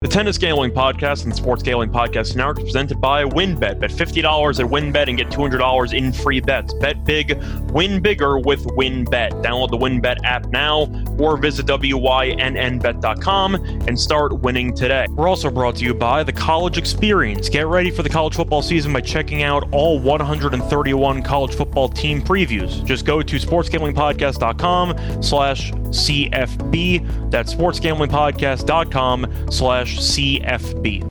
[0.00, 3.80] The Tennis Gambling Podcast and Sports Gambling Podcast is presented by WynnBET.
[3.80, 6.72] Bet $50 at WynnBET and get $200 in free bets.
[6.74, 9.42] Bet big, win bigger with WynnBET.
[9.42, 10.82] Download the WynnBET app now
[11.18, 15.06] or visit WYNNBet.com and start winning today.
[15.10, 17.48] We're also brought to you by the College Experience.
[17.48, 22.22] Get ready for the college football season by checking out all 131 college football team
[22.22, 22.84] previews.
[22.84, 27.30] Just go to sportsgamblingpodcast.com slash CFB.
[27.32, 31.10] That's sportsgamblingpodcast.com slash CFB.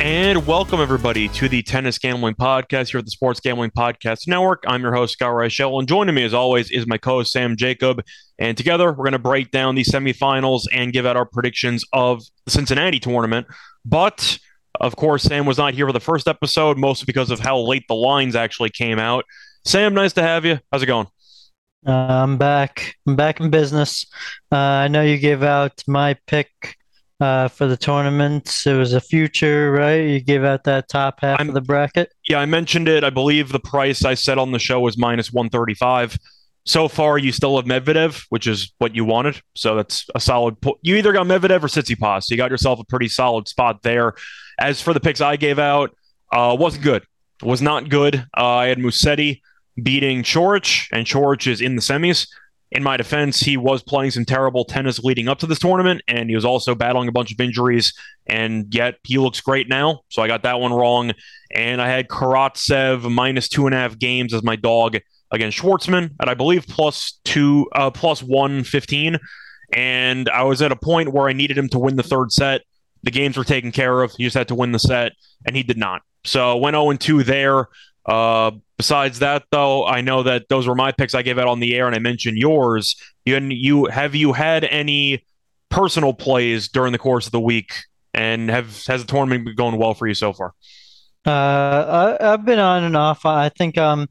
[0.00, 4.62] And welcome everybody to the Tennis Gambling Podcast here at the Sports Gambling Podcast Network.
[4.66, 8.02] I'm your host, Scott Reichel, and joining me as always is my co-host Sam Jacob.
[8.38, 12.22] And together we're going to break down the semifinals and give out our predictions of
[12.44, 13.48] the Cincinnati tournament.
[13.84, 14.38] But
[14.80, 17.84] of course, Sam was not here for the first episode, mostly because of how late
[17.88, 19.24] the lines actually came out.
[19.64, 20.60] Sam, nice to have you.
[20.70, 21.08] How's it going?
[21.86, 22.96] Uh, I'm back.
[23.06, 24.06] I'm back in business.
[24.50, 26.76] Uh, I know you gave out my pick
[27.20, 28.52] uh, for the tournament.
[28.66, 30.02] It was a future, right?
[30.02, 32.12] You gave out that top half I'm, of the bracket.
[32.28, 33.04] Yeah, I mentioned it.
[33.04, 36.18] I believe the price I said on the show was minus 135.
[36.64, 39.40] So far, you still have Medvedev, which is what you wanted.
[39.54, 40.60] So that's a solid.
[40.60, 42.24] Po- you either got Medvedev or Tsitsipas.
[42.24, 44.14] So you got yourself a pretty solid spot there.
[44.58, 45.96] As for the picks I gave out,
[46.32, 47.04] uh, wasn't good.
[47.42, 48.26] Was not good.
[48.36, 49.42] Uh, I had Musetti
[49.82, 52.28] beating Coric, and Coric is in the semis.
[52.72, 56.28] In my defense, he was playing some terrible tennis leading up to this tournament, and
[56.28, 57.94] he was also battling a bunch of injuries,
[58.26, 60.00] and yet he looks great now.
[60.08, 61.12] So I got that one wrong.
[61.54, 64.98] And I had Karatsev minus two and a half games as my dog
[65.30, 69.18] against Schwartzman at I believe plus two, uh, plus one fifteen.
[69.72, 72.62] And I was at a point where I needed him to win the third set.
[73.04, 74.12] The games were taken care of.
[74.16, 75.12] He just had to win the set,
[75.46, 76.02] and he did not.
[76.24, 77.68] So went 0 2 there.
[78.06, 81.60] Uh, besides that, though, I know that those were my picks I gave out on
[81.60, 82.96] the air, and I mentioned yours.
[83.24, 85.24] You, you have you had any
[85.70, 87.72] personal plays during the course of the week,
[88.14, 90.54] and have has the tournament been going well for you so far?
[91.26, 93.26] Uh, I, have been on and off.
[93.26, 94.08] I think um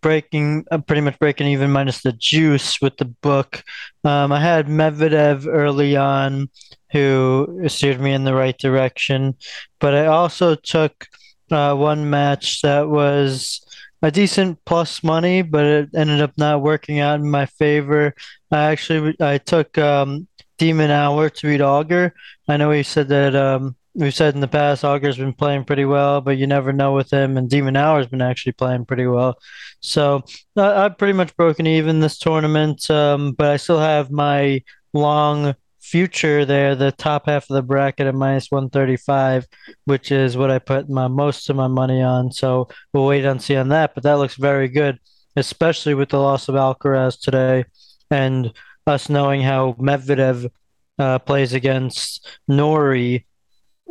[0.00, 3.62] breaking uh, pretty much breaking even minus the juice with the book.
[4.04, 6.50] Um, I had Medvedev early on,
[6.92, 9.34] who steered me in the right direction,
[9.80, 11.06] but I also took
[11.52, 13.60] uh, one match that was
[14.02, 18.14] a decent plus money, but it ended up not working out in my favor.
[18.50, 22.14] I actually I took um, de Minaur to beat Auger.
[22.48, 25.84] I know he said that um, we've said in the past Auger's been playing pretty
[25.84, 27.36] well, but you never know with him.
[27.36, 29.36] And de Minaur's been actually playing pretty well.
[29.80, 30.22] So
[30.56, 35.54] uh, I've pretty much broken even this tournament, um, but I still have my long
[35.88, 39.46] future there, the top half of the bracket at minus 135,
[39.84, 42.30] which is what I put my most of my money on.
[42.32, 43.94] So we'll wait and see on that.
[43.94, 44.98] But that looks very good,
[45.36, 47.64] especially with the loss of Alcaraz today
[48.10, 48.52] and
[48.86, 50.50] us knowing how Medvedev
[50.98, 53.26] uh, plays against Norrie.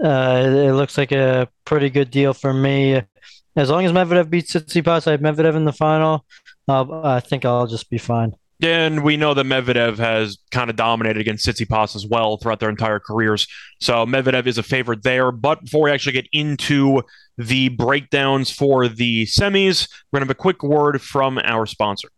[0.02, 3.02] Uh, it looks like a pretty good deal for me.
[3.56, 6.25] As long as Medvedev beats Tsitsipas, I have Medvedev in the final.
[6.68, 8.35] Uh, I think I'll just be fine.
[8.62, 12.69] And we know that Medvedev has kind of dominated against Tsitsipas as well throughout their
[12.69, 13.47] entire careers.
[13.79, 15.31] So Medvedev is a favorite there.
[15.31, 17.03] But before we actually get into
[17.38, 22.09] the breakdowns for the semis, we're going to have a quick word from our sponsor.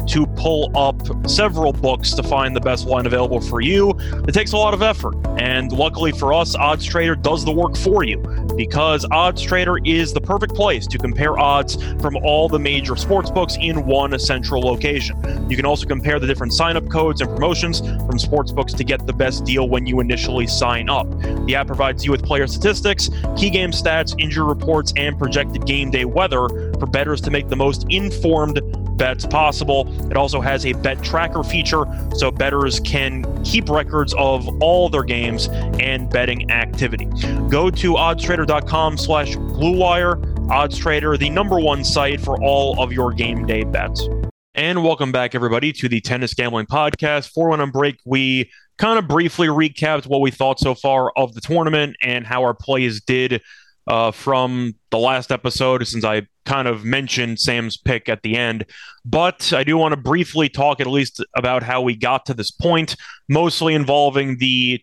[0.47, 3.91] pull up several books to find the best line available for you,
[4.29, 5.17] it takes a lot of effort.
[5.39, 8.19] And luckily for us, Odds Trader does the work for you
[8.57, 13.29] because Odds Trader is the perfect place to compare odds from all the major sports
[13.29, 15.17] books in one central location.
[15.51, 18.85] You can also compare the different sign up codes and promotions from sports books to
[18.85, 21.11] get the best deal when you initially sign up.
[21.47, 25.91] The app provides you with player statistics, key game stats, injury reports, and projected game
[25.91, 28.61] day weather for bettors to make the most informed
[28.97, 29.87] bets possible.
[30.11, 31.85] It also has a bet tracker feature
[32.17, 35.49] so bettors can keep records of all their games
[35.81, 37.07] and betting activity.
[37.49, 40.23] Go to oddstrader.com slash bluewire.
[40.47, 44.09] OddsTrader, the number one site for all of your game day bets.
[44.55, 47.31] And welcome back, everybody, to the Tennis Gambling Podcast.
[47.33, 51.35] For when on break, we kind of briefly recapped what we thought so far of
[51.35, 53.43] the tournament and how our plays did
[53.87, 58.65] uh, from the last episode, since I kind of mentioned Sam's pick at the end.
[59.05, 62.51] But I do want to briefly talk at least about how we got to this
[62.51, 62.97] point,
[63.29, 64.83] mostly involving the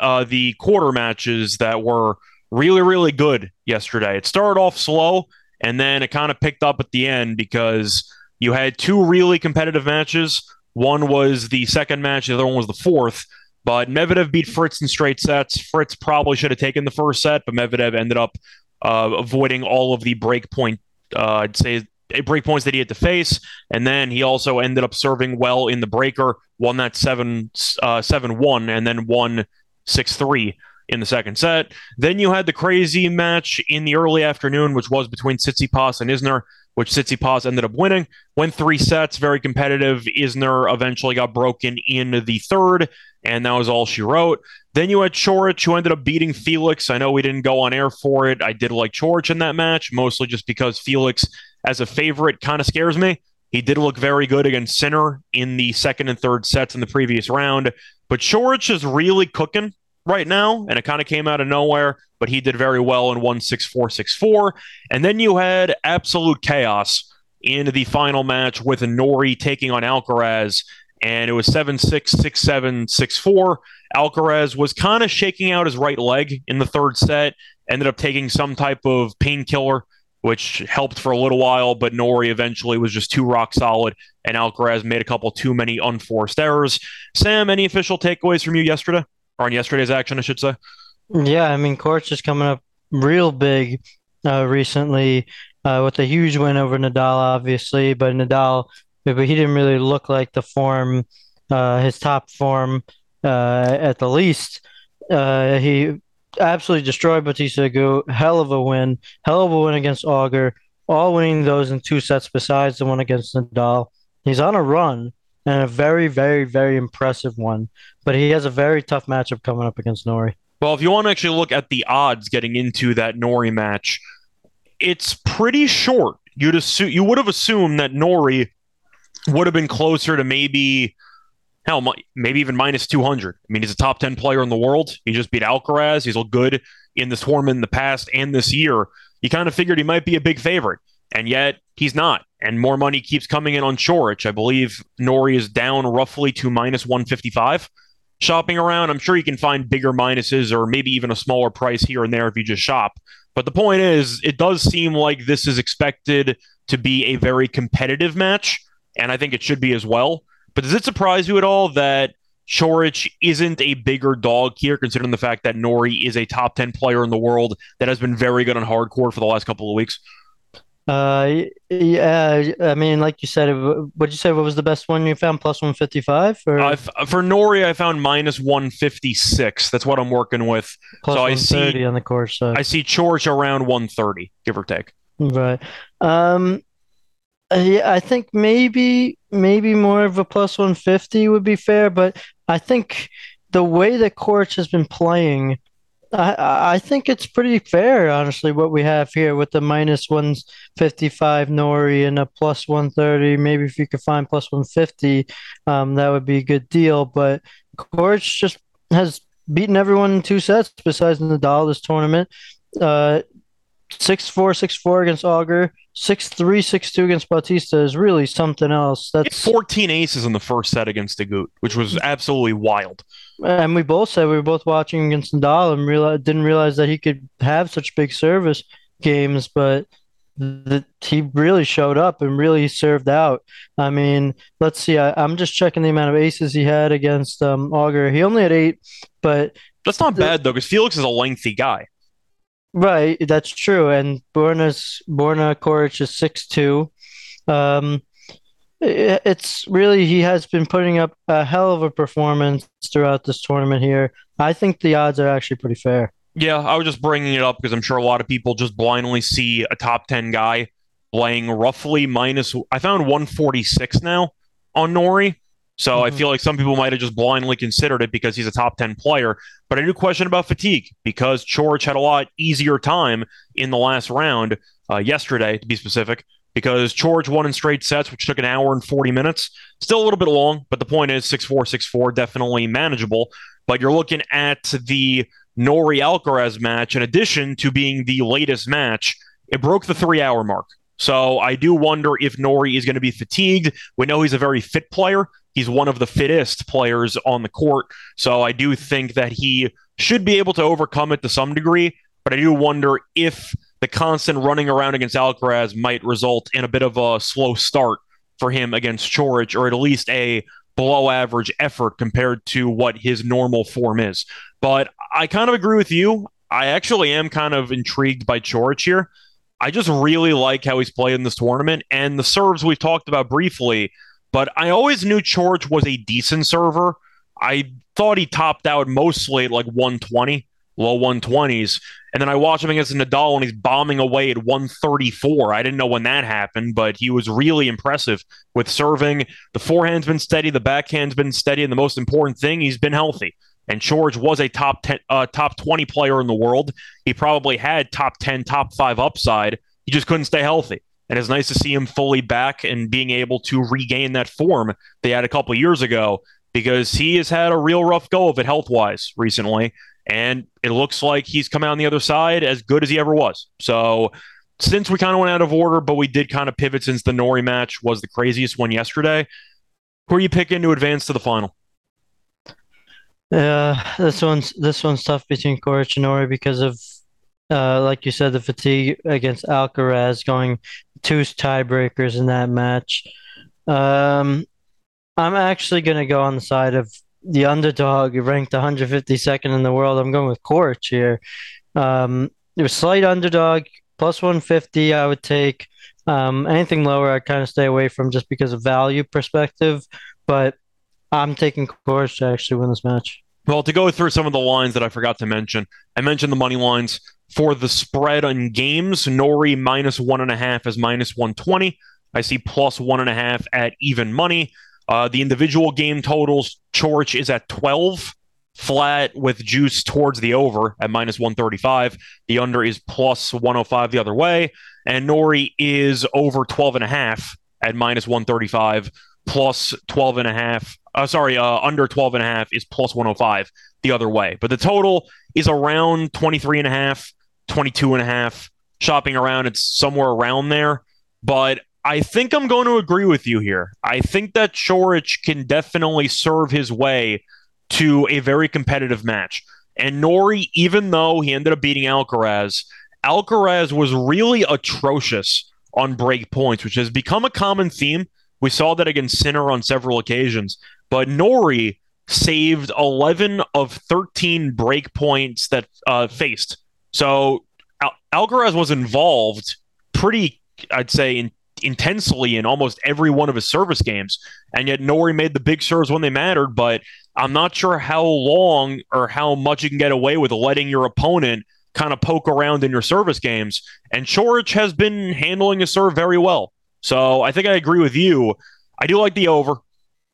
[0.00, 2.16] uh, the quarter matches that were
[2.50, 4.18] really, really good yesterday.
[4.18, 5.28] It started off slow,
[5.62, 9.38] and then it kind of picked up at the end because you had two really
[9.38, 10.42] competitive matches.
[10.74, 13.24] One was the second match, the other one was the fourth.
[13.64, 15.60] But Medvedev beat Fritz in straight sets.
[15.60, 18.36] Fritz probably should have taken the first set, but Medvedev ended up
[18.82, 20.80] uh, avoiding all of the break point,
[21.16, 21.86] uh, I'd say,
[22.24, 23.40] break points that he had to face.
[23.70, 27.50] And then he also ended up serving well in the breaker, won that 7
[27.82, 29.46] uh, 7 1, and then won
[29.86, 30.58] 6 3
[30.88, 31.72] in the second set.
[31.96, 36.10] Then you had the crazy match in the early afternoon, which was between Tsitsipas and
[36.10, 36.42] Isner,
[36.74, 38.06] which Tsitsipas ended up winning.
[38.36, 40.02] Went three sets, very competitive.
[40.18, 42.88] Isner eventually got broken in the third,
[43.24, 44.42] and that was all she wrote.
[44.74, 46.90] Then you had Coric, who ended up beating Felix.
[46.90, 48.42] I know we didn't go on air for it.
[48.42, 51.26] I did like Coric in that match, mostly just because Felix,
[51.66, 53.20] as a favorite, kind of scares me.
[53.50, 56.86] He did look very good against Sinner in the second and third sets in the
[56.86, 57.72] previous round,
[58.08, 59.74] but Coric is really cooking
[60.06, 63.12] right now, and it kind of came out of nowhere, but he did very well
[63.12, 64.54] in won 6 4 6 4.
[64.90, 70.64] And then you had absolute chaos in the final match with Norrie taking on Alcaraz,
[71.02, 73.60] and it was 7 6 6 7 6 4.
[73.96, 77.34] Alcaraz was kind of shaking out his right leg in the third set,
[77.68, 79.84] ended up taking some type of painkiller.
[80.24, 84.36] Which helped for a little while, but Norrie eventually was just too rock solid, and
[84.36, 86.78] Alcaraz made a couple too many unforced errors.
[87.16, 89.04] Sam, any official takeaways from you yesterday?
[89.38, 90.54] or on yesterday's action, I should say.
[91.12, 93.80] Yeah, I mean, Court's is coming up real big
[94.24, 95.26] uh, recently
[95.64, 98.66] uh, with a huge win over Nadal, obviously, but Nadal,
[99.04, 101.04] but he didn't really look like the form,
[101.50, 102.82] uh, his top form
[103.24, 104.66] uh, at the least.
[105.10, 106.00] Uh, he
[106.40, 108.10] absolutely destroyed Bautista Agut.
[108.10, 110.54] Hell of a win, hell of a win against Auger.
[110.88, 113.86] All winning those in two sets besides the one against Nadal.
[114.24, 115.12] He's on a run
[115.46, 117.68] and a very, very, very impressive one.
[118.04, 120.36] But he has a very tough matchup coming up against Norrie.
[120.60, 124.00] Well, if you want to actually look at the odds getting into that Norrie match,
[124.78, 126.16] it's pretty short.
[126.34, 128.52] You'd assume you would have assumed that Norrie
[129.28, 130.96] would have been closer to maybe
[131.64, 131.82] hell,
[132.16, 133.36] maybe even minus 200.
[133.36, 134.96] I mean, he's a top 10 player in the world.
[135.04, 136.04] He just beat Alcaraz.
[136.04, 136.60] He's looked good
[136.96, 138.86] in this tournament in the past and this year.
[139.20, 140.80] You kind of figured he might be a big favorite,
[141.14, 144.26] and yet he's not and more money keeps coming in on Coric.
[144.26, 147.70] I believe Norrie is down roughly to minus 155.
[148.20, 151.82] Shopping around, I'm sure you can find bigger minuses or maybe even a smaller price
[151.82, 152.98] here and there if you just shop.
[153.34, 156.36] But the point is, it does seem like this is expected
[156.68, 158.62] to be a very competitive match,
[158.96, 160.22] and I think it should be as well.
[160.54, 162.14] But does it surprise you at all that
[162.48, 166.72] Coric isn't a bigger dog here, considering the fact that Norrie is a top 10
[166.72, 169.44] player in the world that has been very good on hard court for the last
[169.44, 169.98] couple of weeks?
[170.88, 172.52] Uh, yeah.
[172.60, 173.48] I mean, like you said,
[173.94, 174.32] what you say?
[174.32, 175.40] What was the best one you found?
[175.40, 176.40] Plus one fifty five.
[176.46, 176.74] Uh,
[177.06, 179.70] for Norrie, I found minus one fifty six.
[179.70, 180.76] That's what I'm working with.
[181.04, 182.58] Plus so I see on the course side.
[182.58, 184.92] I see Coric around one thirty, give or take.
[185.20, 185.62] Right.
[186.00, 186.62] Um.
[187.52, 192.16] I think maybe maybe more of a plus one fifty would be fair, but
[192.48, 193.08] I think
[193.50, 195.58] the way that Coric has been playing
[196.12, 200.34] I I think it's pretty fair, honestly, what we have here with the minus one
[200.76, 203.36] fifty five Norrie and a plus one thirty.
[203.36, 205.26] Maybe if you could find plus one fifty,
[205.66, 207.04] um, that would be a good deal.
[207.04, 207.42] But
[207.76, 208.58] Coric just
[208.90, 209.20] has
[209.52, 212.28] beaten everyone in two sets besides Nadal this tournament.
[212.80, 213.22] Uh,
[213.98, 218.70] six four six four against Auger, six three six two against Bautista is really something
[218.70, 219.10] else.
[219.12, 223.04] That's fourteen aces in the first set against Agut, which was absolutely wild.
[223.44, 226.88] And we both said we were both watching against Nadal and realize, didn't realize that
[226.88, 228.62] he could have such big service
[229.00, 229.86] games, but
[230.36, 233.44] the, he really showed up and really served out.
[233.76, 234.98] I mean, let's see.
[234.98, 238.10] I, am just checking the amount of aces he had against um, Auger.
[238.10, 238.78] He only had eight,
[239.20, 241.86] but that's not bad though, because Felix is a lengthy guy.
[242.74, 243.90] Right, that's true.
[243.90, 246.90] And Borna's Borna Coric is six two.
[247.46, 248.02] Um,
[248.80, 253.82] it's really he has been putting up a hell of a performance throughout this tournament
[253.82, 254.12] here.
[254.38, 256.12] I think the odds are actually pretty fair.
[256.34, 258.76] Yeah, I was just bringing it up because I'm sure a lot of people just
[258.76, 260.68] blindly see a top 10 guy
[261.12, 262.54] playing roughly minus.
[262.72, 264.30] I found 146 now
[264.74, 265.41] on Norrie.
[265.76, 266.04] So mm-hmm.
[266.04, 268.76] I feel like some people might have just blindly considered it because he's a top
[268.76, 269.36] 10 player.
[269.68, 273.24] But I do question about fatigue because Coric had a lot easier time
[273.54, 274.58] in the last round
[274.90, 276.24] uh, yesterday, to be specific,
[276.54, 279.50] because Coric won in straight sets, which took an hour and 40 minutes.
[279.80, 283.28] Still a little bit long, but the point is 6 4, 6 4, definitely manageable.
[283.66, 285.26] But you're looking at the
[285.56, 289.16] Norrie Alcaraz match, in addition to being the latest match,
[289.48, 290.66] it broke the three hour mark.
[291.02, 293.72] So I do wonder if Norrie is going to be fatigued.
[293.96, 295.26] We know he's a very fit player.
[295.52, 297.86] He's one of the fittest players on the court.
[298.16, 301.96] So I do think that he should be able to overcome it to some degree.
[302.22, 306.68] But I do wonder if the constant running around against Alcaraz might result in a
[306.68, 307.98] bit of a slow start
[308.38, 313.24] for him against Coric, or at least a below average effort compared to what his
[313.24, 314.24] normal form is.
[314.60, 316.28] But I kind of agree with you.
[316.48, 319.10] I actually am kind of intrigued by Coric here.
[319.62, 321.84] I just really like how he's played in this tournament.
[321.90, 323.92] And the serves we've talked about briefly,
[324.32, 326.96] but I always knew Coric was a decent server.
[327.40, 331.80] I thought he topped out mostly at like 120, low 120s.
[332.12, 335.54] And then I watched him against Nadal and he's bombing away at 134.
[335.54, 339.26] I didn't know when that happened, but he was really impressive with serving.
[339.52, 342.92] The forehand's been steady, the backhand's been steady, and the most important thing, he's been
[342.92, 343.36] healthy.
[343.68, 346.72] And Coric was a top 10, uh, top 20 player in the world.
[347.04, 349.58] He probably had top 10, top five upside.
[349.86, 350.82] He just couldn't stay healthy.
[351.08, 354.74] And it's nice to see him fully back and being able to regain that form
[355.02, 356.22] they had a couple years ago
[356.54, 359.72] because he has had a real rough go of it health wise recently.
[360.06, 362.98] And it looks like he's come out on the other side as good as he
[362.98, 363.48] ever was.
[363.60, 364.12] So
[364.58, 367.02] since we kind of went out of order, but we did kind of pivot since
[367.02, 369.26] the Norrie match was the craziest one yesterday,
[370.08, 371.54] who are you picking to advance to the final?
[373.32, 376.78] Yeah, this one's this one's tough between Coric and Norrie because of,
[377.50, 380.58] uh, like you said, the fatigue against Alcaraz, going
[381.02, 383.04] two tiebreakers in that match.
[383.66, 384.44] Um,
[385.16, 389.98] I'm actually gonna go on the side of the underdog ranked 152nd in the world.
[389.98, 391.18] I'm going with Coric here.
[391.74, 393.62] Um, it was slight underdog
[393.96, 394.92] plus 150.
[394.92, 395.68] I would take
[396.06, 397.10] um, anything lower.
[397.10, 399.86] I kind of stay away from just because of value perspective.
[400.26, 400.56] But
[401.12, 403.21] I'm taking Coric to actually win this match.
[403.46, 406.30] Well, to go through some of the lines that I forgot to mention, I mentioned
[406.30, 407.00] the money lines
[407.34, 409.06] for the spread on games.
[409.06, 411.76] Norrie minus one and a half is minus 120.
[412.14, 414.52] I see plus one and a half at even money.
[414.88, 418.14] Uh, the individual game totals, Coric is at 12,
[418.54, 421.96] flat with juice towards the over at minus 135.
[422.28, 424.52] The under is plus 105 the other way.
[424.86, 428.90] And Norrie is over 12 and a half at minus 135,
[429.26, 430.76] plus 12 and a half.
[430.94, 433.50] Uh, sorry, uh, under 12 and a half is plus 105
[433.82, 434.36] the other way.
[434.40, 437.12] But the total is around 23 and a half,
[437.48, 438.50] 22 and a half.
[438.80, 440.82] Shopping around, it's somewhere around there.
[441.22, 443.72] But I think I'm going to agree with you here.
[443.82, 447.24] I think that Coric can definitely serve his way
[447.70, 449.42] to a very competitive match.
[449.76, 452.64] And Norrie, even though he ended up beating Alcaraz,
[453.04, 458.06] Alcaraz was really atrocious on break points, which has become a common theme.
[458.40, 460.58] We saw that against Sinner on several occasions.
[460.92, 466.58] But Norrie saved 11 of 13 break points that uh, faced.
[466.92, 467.46] So
[467.82, 469.56] Al- was involved
[469.94, 471.32] pretty, I'd say, in
[471.62, 474.18] intensely in almost every one of his service games.
[474.54, 476.82] And yet Norrie made the big serves when they mattered, but
[477.16, 480.84] I'm not sure how long or how much you can get away with letting your
[480.84, 483.62] opponent kind of poke around in your service games.
[483.92, 486.52] And Coric has been handling his serve very well.
[486.82, 488.34] So I think I agree with you.
[488.78, 489.56] I do like the over.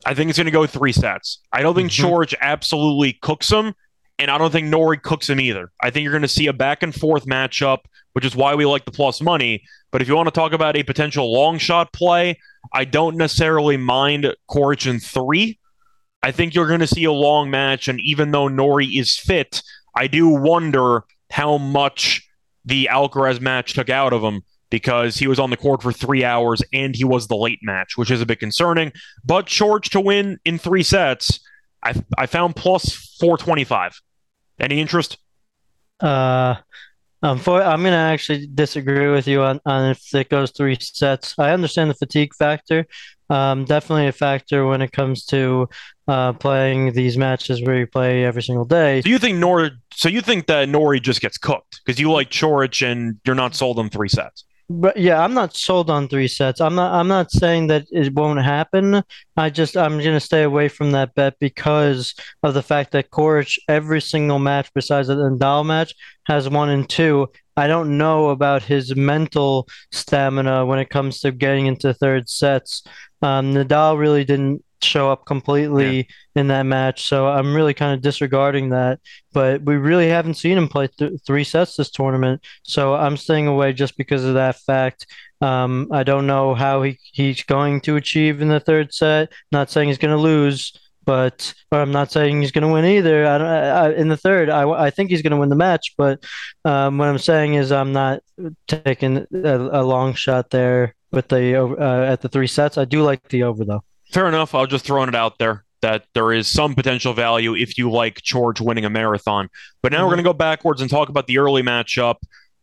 [0.09, 1.41] I think it's going to go three sets.
[1.53, 3.75] I don't think mm absolutely cooks him,
[4.19, 5.71] and I don't think Norrie cooks him either.
[5.83, 7.81] I think you're going to see a back and forth matchup,
[8.15, 9.62] which is why we like the plus money.
[9.91, 12.38] But if you want to talk about a potential long shot play,
[12.73, 15.59] I don't necessarily mind Coric in three.
[16.23, 17.87] I think you're going to see a long match.
[17.87, 19.62] And even though Norrie is fit,
[19.95, 22.27] I do wonder how much
[22.65, 26.25] the Alcaraz match took out of him because he was on the court for three
[26.25, 28.93] hours and he was the late match, which is a bit concerning.
[29.25, 31.41] But Coric to win in three sets,
[31.83, 34.01] I, I found plus 425.
[34.61, 35.19] Any interest?
[36.01, 36.57] Uh,
[37.23, 40.77] um, for, I'm going to actually disagree with you on, on if it goes three
[40.81, 41.35] sets.
[41.39, 42.87] I understand the fatigue factor.
[43.31, 45.69] Um, definitely a factor when it comes to
[46.07, 49.03] uh, playing these matches where you play every single day.
[49.03, 49.71] So you think Nor?
[49.93, 53.55] So you think that Norrie just gets cooked because you like Coric and you're not
[53.55, 54.45] sold on three sets?
[54.71, 56.61] But yeah, I'm not sold on three sets.
[56.61, 56.93] I'm not.
[56.93, 59.03] I'm not saying that it won't happen.
[59.35, 63.59] I just I'm gonna stay away from that bet because of the fact that Coric
[63.67, 65.95] every single match besides the Nadal match
[66.27, 67.29] has one and two.
[67.57, 72.83] I don't know about his mental stamina when it comes to getting into third sets.
[73.23, 76.40] Um, Nadal really didn't show up completely yeah.
[76.40, 79.00] in that match, so I'm really kind of disregarding that.
[79.32, 83.47] But we really haven't seen him play th- three sets this tournament, so I'm staying
[83.47, 85.06] away just because of that fact.
[85.40, 89.32] Um, I don't know how he, he's going to achieve in the third set.
[89.52, 90.73] Not saying he's going to lose
[91.08, 93.26] but I'm not saying he's going to win either.
[93.26, 96.23] I, I, in the third, I, I think he's going to win the match, but
[96.66, 98.23] um, what I'm saying is I'm not
[98.66, 102.76] taking a, a long shot there with the uh, at the three sets.
[102.76, 103.85] I do like the over though.
[104.12, 104.55] Fair enough.
[104.55, 108.21] I'll just throwing it out there that there is some potential value if you like
[108.23, 109.49] Coric winning a marathon.
[109.83, 110.05] But now mm-hmm.
[110.07, 112.17] we're going to go backwards and talk about the early matchup.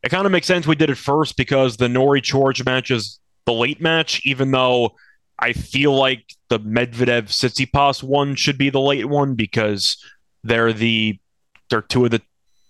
[0.03, 3.19] It kind of makes sense we did it first because the Norrie Coric match is
[3.45, 4.95] the late match, even though
[5.39, 9.97] I feel like the Medvedev Tsitsipas one should be the late one because
[10.43, 11.19] they're the
[11.69, 12.21] they're two of the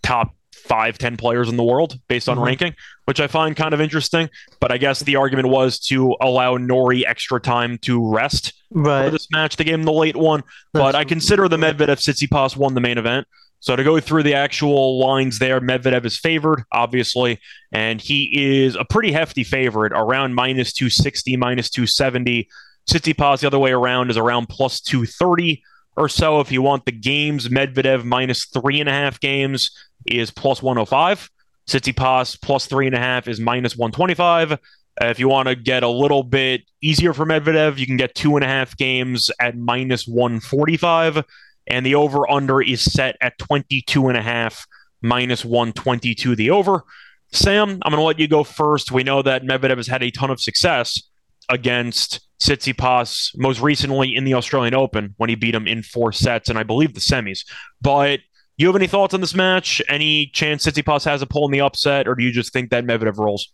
[0.01, 0.34] top
[0.65, 2.45] five, ten players in the world based on mm-hmm.
[2.45, 4.29] ranking, which I find kind of interesting.
[4.59, 9.05] But I guess the argument was to allow Norrie extra time to rest right.
[9.05, 9.57] for this match.
[9.57, 10.41] They gave him the late one,
[10.73, 13.27] That's but I consider the Medvedev Tsitsipas won the main event.
[13.59, 17.39] So to go through the actual lines there, Medvedev is favored, obviously,
[17.71, 22.47] and he is a pretty hefty favorite, around minus 260, minus 270.
[22.87, 25.63] Tsitsipas the other way around is around plus 230
[25.95, 26.39] or so.
[26.41, 29.71] If you want the games, Medvedev minus three and a half games
[30.05, 31.29] is plus 105.
[31.67, 34.51] Tsitsipas plus three and a half is minus 125.
[34.51, 34.57] Uh,
[35.01, 38.35] if you want to get a little bit easier for Medvedev, you can get two
[38.35, 41.23] and a half games at minus 145
[41.67, 44.67] and the over under is set at 22 and a half
[45.01, 46.83] minus 122 the over.
[47.31, 48.91] Sam, I'm going to let you go first.
[48.91, 51.01] We know that Medvedev has had a ton of success
[51.49, 56.49] against Tsitsipas most recently in the Australian Open when he beat him in four sets
[56.49, 57.45] and I believe the semis.
[57.81, 58.19] But
[58.57, 59.81] you have any thoughts on this match?
[59.89, 62.85] Any chance Tsitsipas has a pull in the upset, or do you just think that
[62.85, 63.51] Medvedev rolls?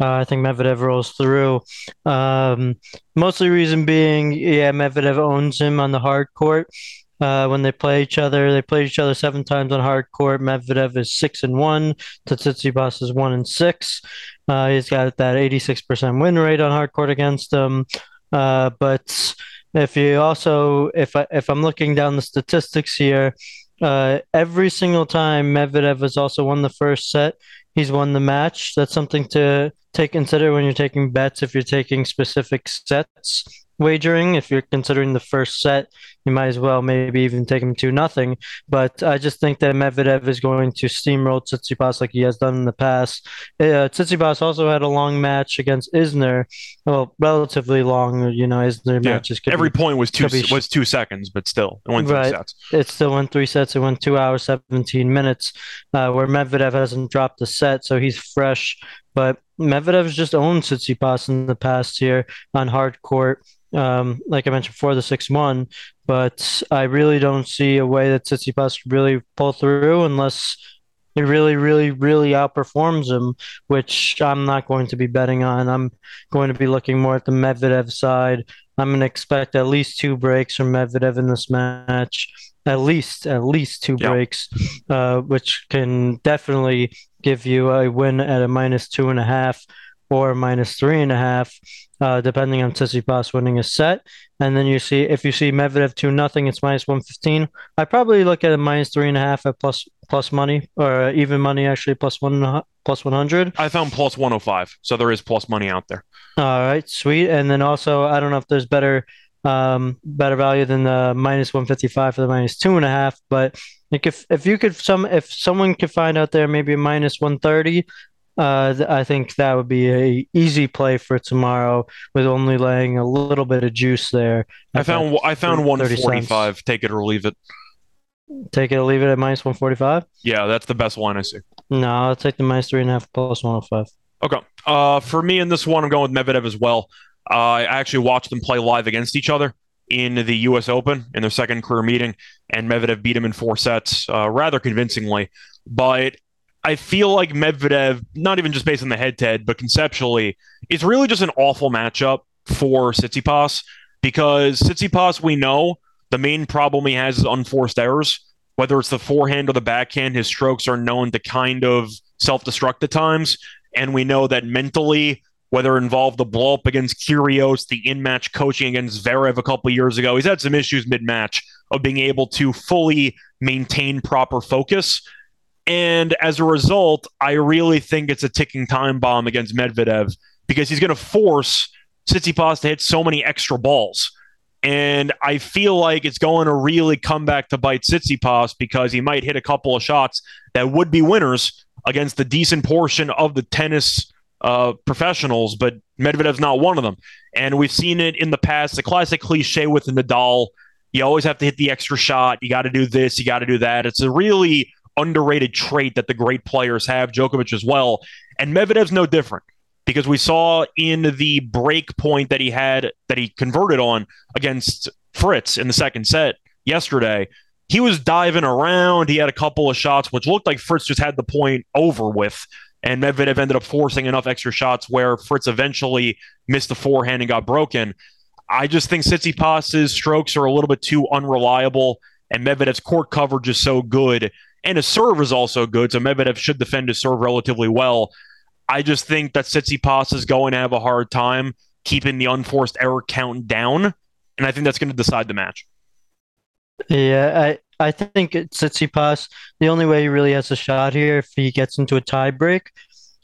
[0.00, 1.60] Uh, I think Medvedev rolls through.
[2.06, 2.76] Um,
[3.16, 6.68] mostly reason being, yeah, Medvedev owns him on the hard court
[7.20, 8.52] uh, when they play each other.
[8.52, 10.40] They play each other seven times on hard court.
[10.40, 11.94] Medvedev is six and one.
[12.28, 14.00] Tsitsipas is one and six.
[14.46, 17.84] Uh, he's got that 86% win rate on hard court against them.
[18.32, 19.34] Uh, but
[19.74, 23.34] if you also, if I if I'm looking down the statistics here,
[23.80, 27.34] uh, every single time Medvedev has also won the first set,
[27.74, 28.74] he's won the match.
[28.74, 31.42] That's something to take consider when you're taking bets.
[31.42, 34.34] If you're taking specific sets, wagering.
[34.34, 35.86] If you're considering the first set,
[36.24, 38.36] you might as well maybe even take him to nothing.
[38.68, 42.54] But I just think that Medvedev is going to steamroll Tsitsipas like he has done
[42.56, 43.26] in the past.
[43.58, 46.44] Uh, Tsitsipas also had a long match against Isner.
[46.84, 48.30] Well, relatively long.
[48.32, 49.10] You know, Isner yeah.
[49.12, 49.40] matches.
[49.46, 52.30] Every be, point was two be, was two seconds, but still, it went three right.
[52.30, 52.54] sets.
[52.72, 53.74] It still went three sets.
[53.76, 55.52] It went two hours seventeen minutes.
[55.94, 58.78] Uh, where Medvedev hasn't dropped a set, so he's fresh.
[59.14, 64.50] But Medvedev's just owned Tsitsipas in the past here on hard court um, like I
[64.50, 65.66] mentioned before, the 6 1.
[66.06, 70.56] But I really don't see a way that Tsitsipas could really pull through unless
[71.14, 73.34] he really, really, really outperforms him,
[73.66, 75.68] which I'm not going to be betting on.
[75.68, 75.90] I'm
[76.30, 78.44] going to be looking more at the Medvedev side.
[78.78, 82.28] I'm going to expect at least two breaks from Medvedev in this match.
[82.64, 84.10] At least, at least two yep.
[84.10, 84.48] breaks,
[84.90, 89.64] uh, which can definitely give you a win at a minus two and a half
[90.10, 91.52] or minus three and a half
[92.00, 94.06] uh, depending on Tsitsipas winning a set.
[94.40, 97.48] And then you see if you see Medvedev two nothing, it's minus one fifteen.
[97.76, 101.10] I probably look at a minus three and a half at plus plus money or
[101.10, 103.52] even money actually plus one plus one hundred.
[103.58, 106.04] I found plus one hundred five, so there is plus money out there.
[106.36, 107.28] All right, sweet.
[107.28, 109.04] And then also I don't know if there's better
[109.44, 113.56] um better value than the minus 155 for the minus two and a half but
[113.92, 117.86] like if if you could some if someone could find out there maybe minus 130
[118.38, 123.04] uh, I think that would be a easy play for tomorrow with only laying a
[123.04, 124.46] little bit of juice there.
[124.74, 126.62] I found I found one forty five.
[126.64, 127.36] Take it or leave it.
[128.52, 130.04] Take it or leave it at minus one forty five.
[130.22, 131.38] Yeah, that's the best line I see.
[131.68, 133.86] No, I'll take the minus three and a half plus one hundred five.
[134.22, 134.46] Okay.
[134.66, 136.88] Uh, for me in this one, I'm going with Medvedev as well.
[137.30, 139.54] Uh, I actually watched them play live against each other
[139.88, 140.68] in the U.S.
[140.68, 142.14] Open in their second career meeting,
[142.50, 145.30] and Medvedev beat him in four sets uh, rather convincingly.
[145.66, 146.16] But
[146.68, 150.36] I feel like Medvedev, not even just based on the head to head, but conceptually,
[150.68, 153.64] it's really just an awful matchup for Tsitsipas
[154.02, 155.76] because Tsitsipas, we know
[156.10, 158.20] the main problem he has is unforced errors.
[158.56, 162.44] Whether it's the forehand or the backhand, his strokes are known to kind of self
[162.44, 163.38] destruct at times.
[163.74, 168.02] And we know that mentally, whether it involved the blow up against Kyrgios, the in
[168.02, 171.80] match coaching against Zverev a couple years ago, he's had some issues mid match of
[171.80, 175.00] being able to fully maintain proper focus
[175.68, 180.70] And as a result, I really think it's a ticking time bomb against Medvedev because
[180.70, 181.68] he's going to force
[182.08, 184.10] Tsitsipas to hit so many extra balls.
[184.62, 189.02] And I feel like it's going to really come back to bite Tsitsipas because he
[189.02, 190.22] might hit a couple of shots
[190.54, 196.40] that would be winners against the decent portion of the tennis uh, professionals, but Medvedev's
[196.40, 196.96] not one of them.
[197.36, 198.74] And we've seen it in the past.
[198.74, 200.48] The classic cliche with Nadal
[200.92, 202.38] you always have to hit the extra shot.
[202.40, 203.18] You got to do this.
[203.18, 203.86] You got to do that.
[203.86, 208.00] It's a really underrated trait that the great players have, Djokovic as well.
[208.38, 209.44] And Medvedev's no different
[209.86, 214.06] because we saw in the break point that he had that he converted on
[214.36, 217.28] against Fritz in the second set yesterday.
[217.68, 219.08] He was diving around.
[219.08, 222.08] He had a couple of shots, which looked like Fritz just had the point over
[222.08, 222.46] with.
[222.82, 227.28] And Medvedev ended up forcing enough extra shots where Fritz eventually missed the forehand and
[227.28, 227.94] got broken.
[228.48, 231.98] I just think Tsitsipas's strokes are a little bit too unreliable,
[232.30, 234.30] and Medvedev's court coverage is so good,
[234.68, 235.92] and his serve is also good.
[235.92, 238.12] So Medvedev should defend his serve relatively well.
[238.68, 241.54] I just think that Tsitsipas is going to have a hard time
[241.84, 243.94] keeping the unforced error count down,
[244.36, 245.66] and I think that's going to decide the match.
[246.88, 249.28] Yeah, I I think Tsitsipas.
[249.58, 252.30] The only way he really has a shot here if he gets into a tie
[252.30, 252.70] break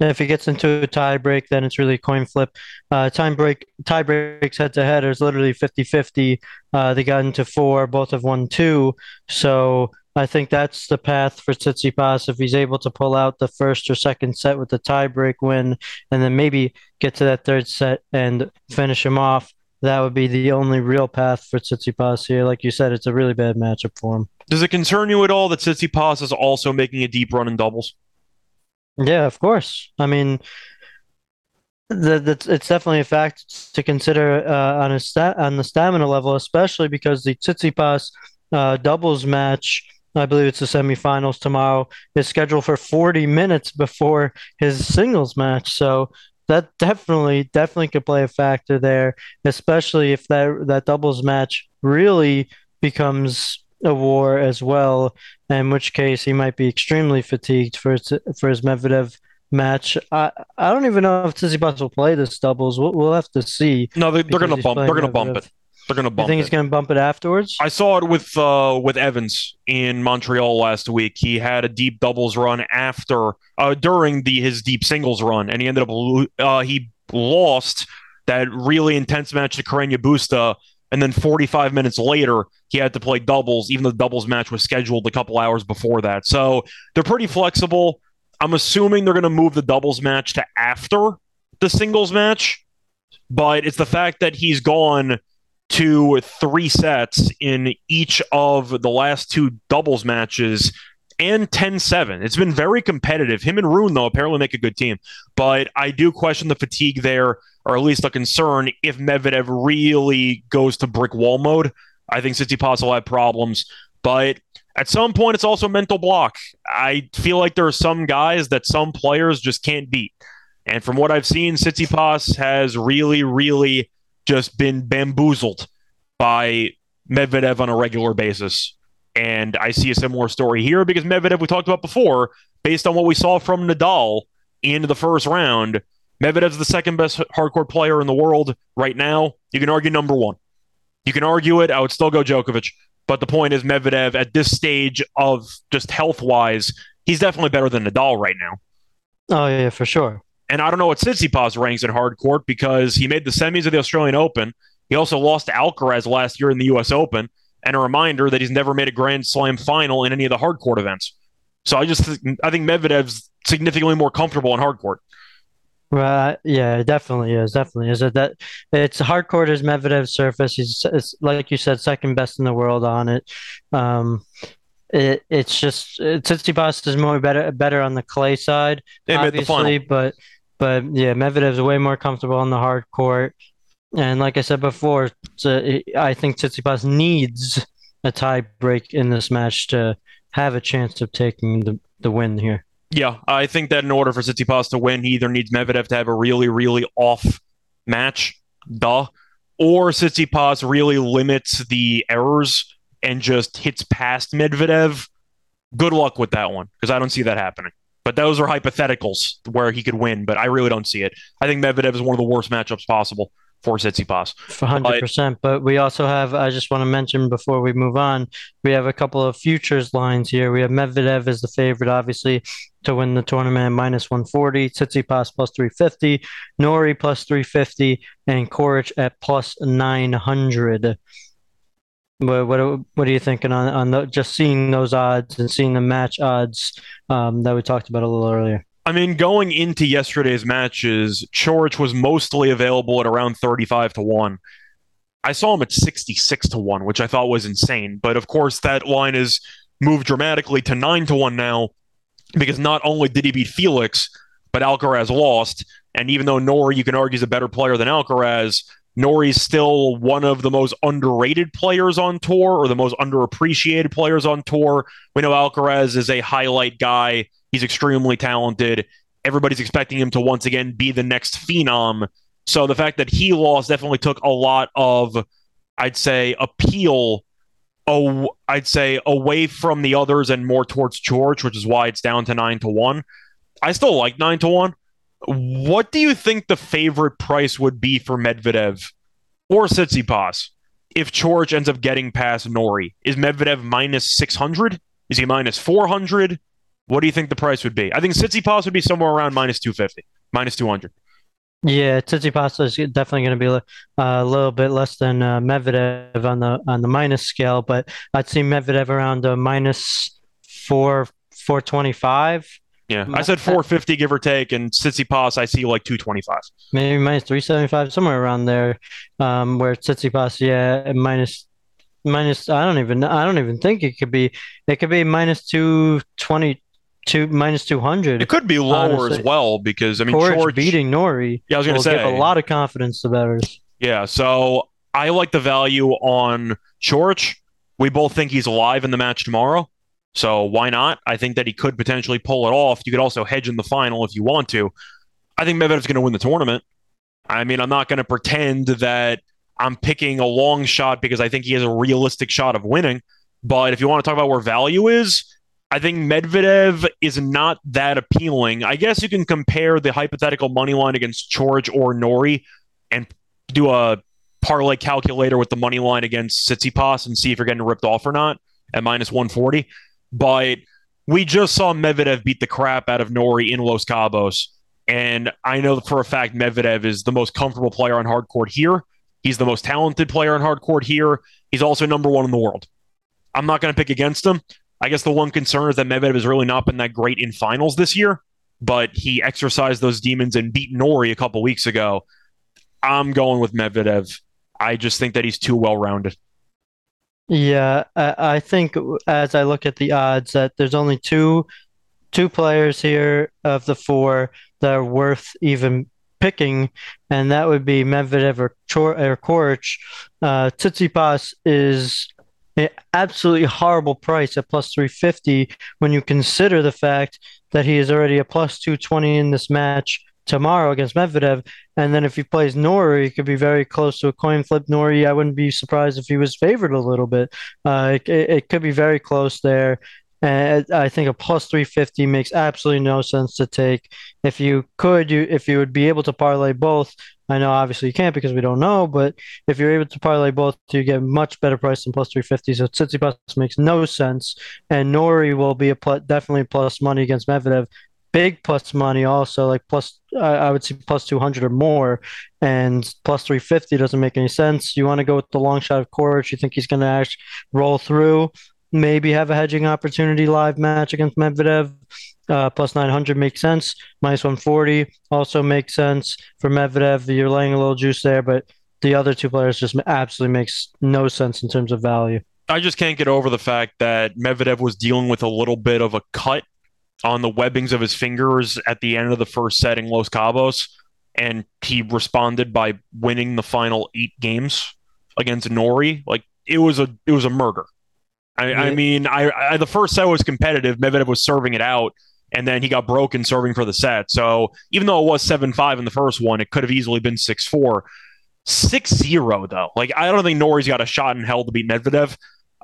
[0.01, 2.57] if he gets into a tie break, then it's really a coin flip.
[2.91, 6.41] Uh, time break, tie breaks head to head is literally 50 50.
[6.73, 8.95] Uh, they got into four, both have won two.
[9.29, 12.29] So I think that's the path for Tsitsipas.
[12.29, 15.77] If he's able to pull out the first or second set with the tiebreak win,
[16.11, 20.27] and then maybe get to that third set and finish him off, that would be
[20.27, 22.45] the only real path for Tsitsipas here.
[22.45, 24.29] Like you said, it's a really bad matchup for him.
[24.49, 27.57] Does it concern you at all that Tsitsipas is also making a deep run in
[27.57, 27.95] doubles?
[28.97, 29.93] Yeah, of course.
[29.99, 30.39] I mean,
[31.91, 36.35] that it's definitely a fact to consider uh, on a stat on the stamina level,
[36.35, 38.11] especially because the Tsitsipas
[38.53, 44.33] uh, doubles match, I believe it's the semifinals tomorrow, is scheduled for 40 minutes before
[44.59, 45.73] his singles match.
[45.73, 46.11] So
[46.49, 52.49] that definitely definitely could play a factor there, especially if that that doubles match really
[52.81, 55.17] becomes a war as well,
[55.51, 59.19] in which case he might be extremely fatigued for his, for his Medvedev
[59.51, 59.97] match.
[60.13, 62.79] I I don't even know if Tsitsipas will play this doubles.
[62.79, 63.89] We'll, we'll have to see.
[63.97, 64.77] No, they, are going to bump.
[64.77, 65.51] They're going to bump it.
[65.87, 66.27] They're going to bump.
[66.27, 66.45] You think it.
[66.45, 67.57] he's going to bump it afterwards?
[67.61, 71.15] I saw it with uh, with Evans in Montreal last week.
[71.17, 75.61] He had a deep doubles run after uh, during the his deep singles run, and
[75.61, 77.87] he ended up uh, he lost
[78.27, 80.57] that really intense match to Carreño Busta
[80.95, 84.53] and then 45 minutes later, he had to play doubles, even though the doubles match
[84.53, 86.25] was scheduled a couple hours before that.
[86.25, 86.63] So
[86.95, 88.01] they're pretty flexible.
[88.41, 91.13] I'm assuming they're going to move the doubles match to after
[91.59, 92.65] the singles match,
[93.29, 95.19] but it's the fact that he's gone
[95.75, 100.73] to three sets in each of the last two doubles matches
[101.19, 102.23] and 10-7.
[102.23, 103.43] It's been very competitive.
[103.43, 104.99] Him and Rune, though, apparently make a good team.
[105.35, 110.45] But I do question the fatigue there, or at least a concern if Medvedev really
[110.49, 111.73] goes to brick wall mode.
[112.09, 113.69] I think Tsitsipas will have problems.
[114.05, 114.39] But
[114.77, 116.37] at some point, it's also mental block.
[116.69, 120.13] I feel like there are some guys that some players just can't beat.
[120.67, 123.91] And from what I've seen, Tsitsipas has really, really
[124.27, 125.67] just been bamboozled
[126.19, 126.71] by
[127.11, 128.77] Medvedev on a regular basis.
[129.15, 132.31] And I see a similar story here because Medvedev, we talked about before,
[132.63, 134.23] based on what we saw from Nadal
[134.63, 135.83] in the first round,
[136.23, 139.35] Medvedev's the second best hard court player in the world right now.
[139.53, 140.37] You can argue number one.
[141.05, 141.71] You can argue it.
[141.71, 142.73] I would still go Djokovic.
[143.07, 146.73] But the point is, Medvedev at this stage of just health wise,
[147.05, 148.59] he's definitely better than Nadal right now.
[149.29, 150.23] Oh, yeah, for sure.
[150.49, 153.73] And I don't know what Tsitsipas ranks in hardcourt because he made the semis of
[153.73, 154.53] the Australian Open.
[154.89, 156.93] He also lost to Alcaraz last year in the U.S.
[156.93, 157.31] Open
[157.65, 160.37] and a reminder that he's never made a Grand Slam final in any of the
[160.37, 161.15] hard court events.
[161.65, 165.01] So I just th- I think Medvedev's significantly more comfortable in hard court.
[165.91, 166.37] Right.
[166.45, 167.53] Yeah, it definitely is.
[167.53, 168.03] Definitely is.
[168.03, 168.35] It that
[168.73, 170.55] it's hard court is Medvedev's surface.
[170.55, 173.31] He's it's, like you said, second best in the world on it.
[173.73, 174.25] Um,
[174.95, 180.15] it it's just Tsitsipas is more better better on the clay side, they obviously, but
[180.59, 183.35] but yeah, Medvedev's way more comfortable on the hard court.
[183.97, 185.11] And like I said before,
[185.45, 187.67] I think Tsitsipas needs
[188.05, 189.97] a tie break in this match to
[190.31, 192.65] have a chance of taking the, the win here.
[192.91, 195.97] Yeah, I think that in order for Tsitsipas to win, he either needs Medvedev to
[195.97, 197.41] have a really, really off
[197.87, 198.41] match,
[198.73, 199.07] duh,
[199.59, 205.09] or Tsitsipas really limits the errors and just hits past Medvedev.
[205.77, 207.73] Good luck with that one because I don't see that happening.
[208.05, 211.15] But those are hypotheticals where he could win, but I really don't see it.
[211.41, 214.35] I think Medvedev is one of the worst matchups possible for Tsitsipas.
[214.61, 215.39] hundred percent.
[215.41, 216.35] But we also have.
[216.35, 218.29] I just want to mention before we move on,
[218.63, 220.53] we have a couple of futures lines here.
[220.53, 222.43] We have Medvedev as the favorite, obviously,
[222.85, 224.69] to win the tournament minus one forty.
[224.69, 226.23] Tsitsipas plus three fifty.
[226.59, 230.99] Norrie plus three fifty, and Coric at plus nine hundred.
[232.19, 235.75] What, what what are you thinking on on the, just seeing those odds and seeing
[235.75, 238.65] the match odds um, that we talked about a little earlier?
[238.87, 244.39] I mean, going into yesterday's matches, Coric was mostly available at around 35 to 1.
[245.25, 247.99] I saw him at 66 to 1, which I thought was insane.
[248.01, 249.41] But of course, that line has
[249.81, 251.71] moved dramatically to 9 to 1 now
[252.35, 254.11] because not only did he beat Felix,
[254.53, 255.65] but Alcaraz lost.
[255.95, 258.65] And even though Norrie, you can argue, is a better player than Alcaraz,
[258.97, 264.25] Norrie's still one of the most underrated players on tour or the most underappreciated players
[264.25, 264.87] on tour.
[265.17, 268.85] We know Alcaraz is a highlight guy He's extremely talented.
[269.25, 272.09] Everybody's expecting him to once again be the next phenom.
[272.49, 275.25] So the fact that he lost definitely took a lot of,
[275.79, 277.25] I'd say, appeal.
[277.87, 282.01] Oh, I'd say away from the others and more towards Coric, which is why it's
[282.01, 283.05] down to nine to one.
[283.63, 284.75] I still like nine to one.
[285.27, 288.93] What do you think the favorite price would be for Medvedev
[289.49, 290.49] or Tsitsipas
[290.95, 292.95] if Coric ends up getting past Norrie?
[293.05, 294.81] Is Medvedev minus six hundred?
[295.09, 296.39] Is he minus four hundred?
[296.87, 297.95] What do you think the price would be?
[297.95, 300.93] I think Tsitsipas would be somewhere around minus 250, minus 200.
[301.63, 305.41] Yeah, Tsitsipas is definitely going to be a, uh, a little bit less than uh,
[305.41, 311.09] Medvedev on the on the minus scale, but I'd see Medvedev around a minus four
[311.35, 312.47] four twenty five.
[312.89, 316.39] Yeah, I said 450 give or take, and Tsitsipas I see like 225.
[316.73, 318.79] Maybe minus 375, somewhere around there.
[319.19, 321.47] Um, where Tsitsipas, yeah, minus
[322.05, 322.49] minus.
[322.49, 324.33] I don't even I don't even think it could be.
[324.67, 326.61] It could be minus 220
[327.07, 328.23] two minus two hundred.
[328.23, 329.19] It could be lower honestly.
[329.19, 331.43] as well because I mean Coric, Coric beating Norrie.
[331.49, 333.61] Yeah, I was going to say give a lot of confidence to bettors.
[333.79, 337.37] Yeah, so I like the value on Coric.
[337.79, 339.69] We both think he's alive in the match tomorrow.
[340.15, 341.01] So why not?
[341.07, 342.83] I think that he could potentially pull it off.
[342.87, 344.73] You could also hedge in the final if you want to.
[345.37, 346.63] I think Medvedev's going to win the tournament.
[347.29, 349.21] I mean, I'm not going to pretend that
[349.59, 353.03] I'm picking a long shot because I think he has a realistic shot of winning.
[353.43, 355.25] But if you want to talk about where value is,
[355.71, 358.63] I think Medvedev is not that appealing.
[358.63, 362.45] I guess you can compare the hypothetical money line against Coric or Norrie
[362.91, 363.07] and
[363.49, 364.01] do a
[364.41, 368.07] parlay calculator with the money line against Tsitsipas and see if you're getting ripped off
[368.07, 368.39] or not
[368.73, 369.67] at minus 140.
[370.15, 370.59] But
[371.09, 374.47] we just saw Medvedev beat the crap out of Norrie in Los Cabos.
[374.87, 378.51] And I know for a fact Medvedev is the most comfortable player on hard court
[378.51, 378.85] here.
[379.23, 381.21] He's the most talented player on hard court here.
[381.51, 382.67] He's also number one in the world.
[383.35, 384.41] I'm not going to pick against him.
[384.81, 387.33] I guess the one concern is that Medvedev has really not been that great in
[387.33, 388.21] finals this year,
[388.61, 392.05] but he exercised those demons and beat Norrie a couple weeks ago.
[392.83, 394.21] I'm going with Medvedev.
[394.61, 396.17] I just think that he's too well rounded.
[397.29, 401.47] Yeah, I, think as I look at the odds that there's only two
[402.13, 405.87] two players here of the four that are worth even
[406.21, 406.71] picking,
[407.11, 409.79] and that would be Medvedev or, Chor- or Coric.
[410.23, 412.09] Uh, Tsitsipas is
[412.57, 417.19] an absolutely horrible price at plus 350 when you consider the fact
[417.51, 421.47] that he is already a plus 220 in this match tomorrow against Medvedev.
[421.77, 424.65] And then if he plays Norrie, he could be very close to a coin flip.
[424.69, 427.35] Norrie, I wouldn't be surprised if he was favored a little bit.
[427.65, 429.81] Uh, it, it could be very close there.
[430.23, 433.93] And I think a plus 350 makes absolutely no sense to take.
[434.23, 436.95] If you could, you if you would be able to parlay both,
[437.29, 439.15] I know obviously you can't because we don't know, but
[439.49, 442.55] if you're able to parlay both, you get much better price than plus 350.
[442.55, 444.37] So Tsitsipas makes no sense.
[444.71, 447.67] And Norrie will be a pl- definitely plus money against Medvedev.
[448.15, 452.01] Big plus money also, like plus, I, would say plus 200 or more.
[452.41, 454.77] And plus 350 doesn't make any sense.
[454.77, 456.87] You want to go with the long shot of course You think he's going to
[456.87, 457.21] actually
[457.53, 458.31] roll through
[458.75, 461.73] maybe have a hedging opportunity live match against Medvedev.
[462.29, 463.75] Uh, plus 900 makes sense.
[464.03, 467.07] Minus 140 also makes sense for Medvedev.
[467.07, 468.51] You're laying a little juice there, but
[468.81, 472.21] the other two players just absolutely makes no sense in terms of value.
[472.49, 475.81] I just can't get over the fact that Medvedev was dealing with a little bit
[475.81, 476.43] of a cut
[477.05, 480.09] on the webbings of his fingers at the end of the first set in Los
[480.09, 480.69] Cabos,
[481.15, 484.75] and he responded by winning the final eight games
[485.19, 486.03] against Norrie.
[486.07, 487.67] Like it was a it was a murder.
[488.37, 488.63] I, yeah.
[488.63, 490.79] I mean, I, I, the first set was competitive.
[490.79, 491.95] Medvedev was serving it out,
[492.33, 494.11] and then he got broken serving for the set.
[494.11, 497.01] So even though it was seven five in the first one, it could have easily
[497.01, 497.85] been six four.
[498.47, 499.71] 6-0 though.
[499.75, 502.15] Like I don't think Norrie's got a shot in hell to beat Medvedev.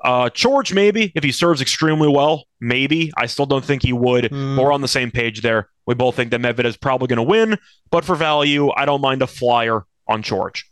[0.03, 3.11] Uh, Coric maybe if he serves extremely well, maybe.
[3.17, 4.25] I still don't think he would.
[4.25, 4.61] Mm.
[4.61, 5.69] We're on the same page there.
[5.85, 7.57] We both think that Medvedev's probably going to win,
[7.91, 10.63] but for value, I don't mind a flyer on Coric.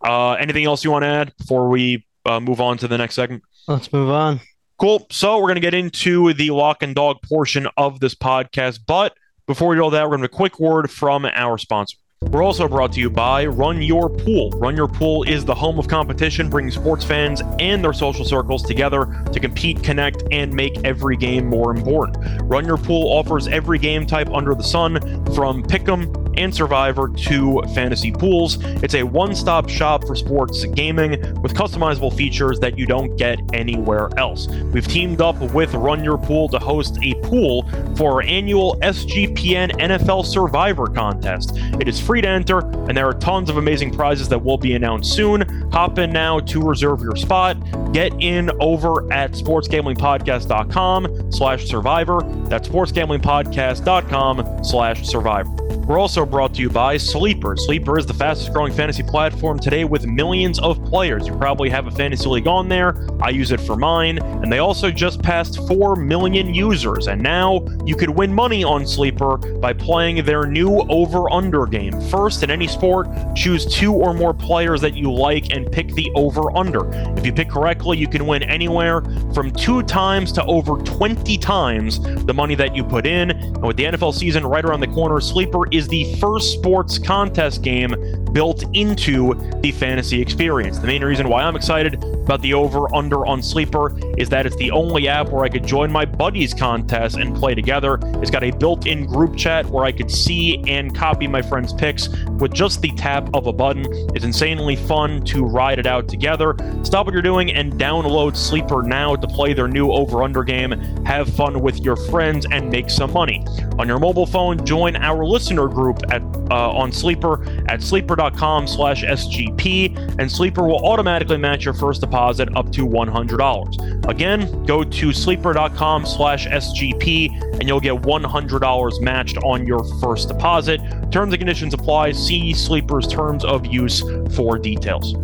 [0.00, 3.14] Uh, anything else you want to add before we uh, move on to the next
[3.14, 3.42] segment?
[3.66, 4.40] Let's move on.
[4.78, 5.06] Cool.
[5.10, 8.80] So we're going to get into the lock and dog portion of this podcast.
[8.86, 9.14] But
[9.46, 11.96] before we do all that, we're going to have a quick word from our sponsor.
[12.30, 14.50] We're also brought to you by Run Your Pool.
[14.50, 18.62] Run Your Pool is the home of competition, bringing sports fans and their social circles
[18.62, 22.42] together to compete, connect, and make every game more important.
[22.42, 25.00] Run Your Pool offers every game type under the sun,
[25.34, 28.58] from Pick'em and Survivor to fantasy pools.
[28.82, 31.10] It's a one stop shop for sports gaming
[31.42, 34.48] with customizable features that you don't get anywhere else.
[34.48, 39.78] We've teamed up with Run Your Pool to host a pool for our annual SGPN
[39.78, 41.52] NFL Survivor contest.
[41.80, 44.74] It is free to enter, and there are tons of amazing prizes that will be
[44.74, 45.42] announced soon.
[45.72, 47.56] Hop in now to reserve your spot.
[47.92, 52.20] Get in over at sportsgamblingpodcast.com slash survivor.
[52.48, 55.64] That's sportsgamblingpodcast.com slash survivor.
[55.84, 57.56] We're also brought to you by Sleeper.
[57.56, 61.26] Sleeper is the fastest growing fantasy platform today with millions of players.
[61.26, 63.06] You probably have a fantasy league on there.
[63.20, 67.06] I use it for mine, and they also just passed 4 million users.
[67.06, 71.93] And now you could win money on Sleeper by playing their new over under game.
[72.10, 76.10] First, in any sport, choose two or more players that you like and pick the
[76.14, 76.90] over under.
[77.16, 79.02] If you pick correctly, you can win anywhere
[79.34, 83.30] from two times to over 20 times the money that you put in.
[83.30, 87.62] And with the NFL season right around the corner, Sleeper is the first sports contest
[87.62, 87.94] game
[88.32, 90.78] built into the fantasy experience.
[90.78, 94.56] The main reason why I'm excited about the over under on Sleeper is that it's
[94.56, 97.98] the only app where I could join my buddies contest and play together.
[98.20, 101.72] It's got a built in group chat where I could see and copy my friends'
[101.84, 102.08] picks
[102.40, 103.84] with just the tap of a button.
[104.14, 106.56] It's insanely fun to ride it out together.
[106.82, 110.72] Stop what you're doing and download Sleeper now to play their new over under game.
[111.04, 113.44] Have fun with your friends and make some money.
[113.78, 119.02] On your mobile phone, join our listener group at uh, on Sleeper at sleeper.com slash
[119.02, 124.08] SGP, and Sleeper will automatically match your first deposit up to $100.
[124.08, 130.80] Again, go to sleeper.com slash SGP, and you'll get $100 matched on your first deposit.
[131.14, 132.10] Terms and conditions apply.
[132.10, 134.02] See Sleeper's terms of use
[134.34, 135.14] for details.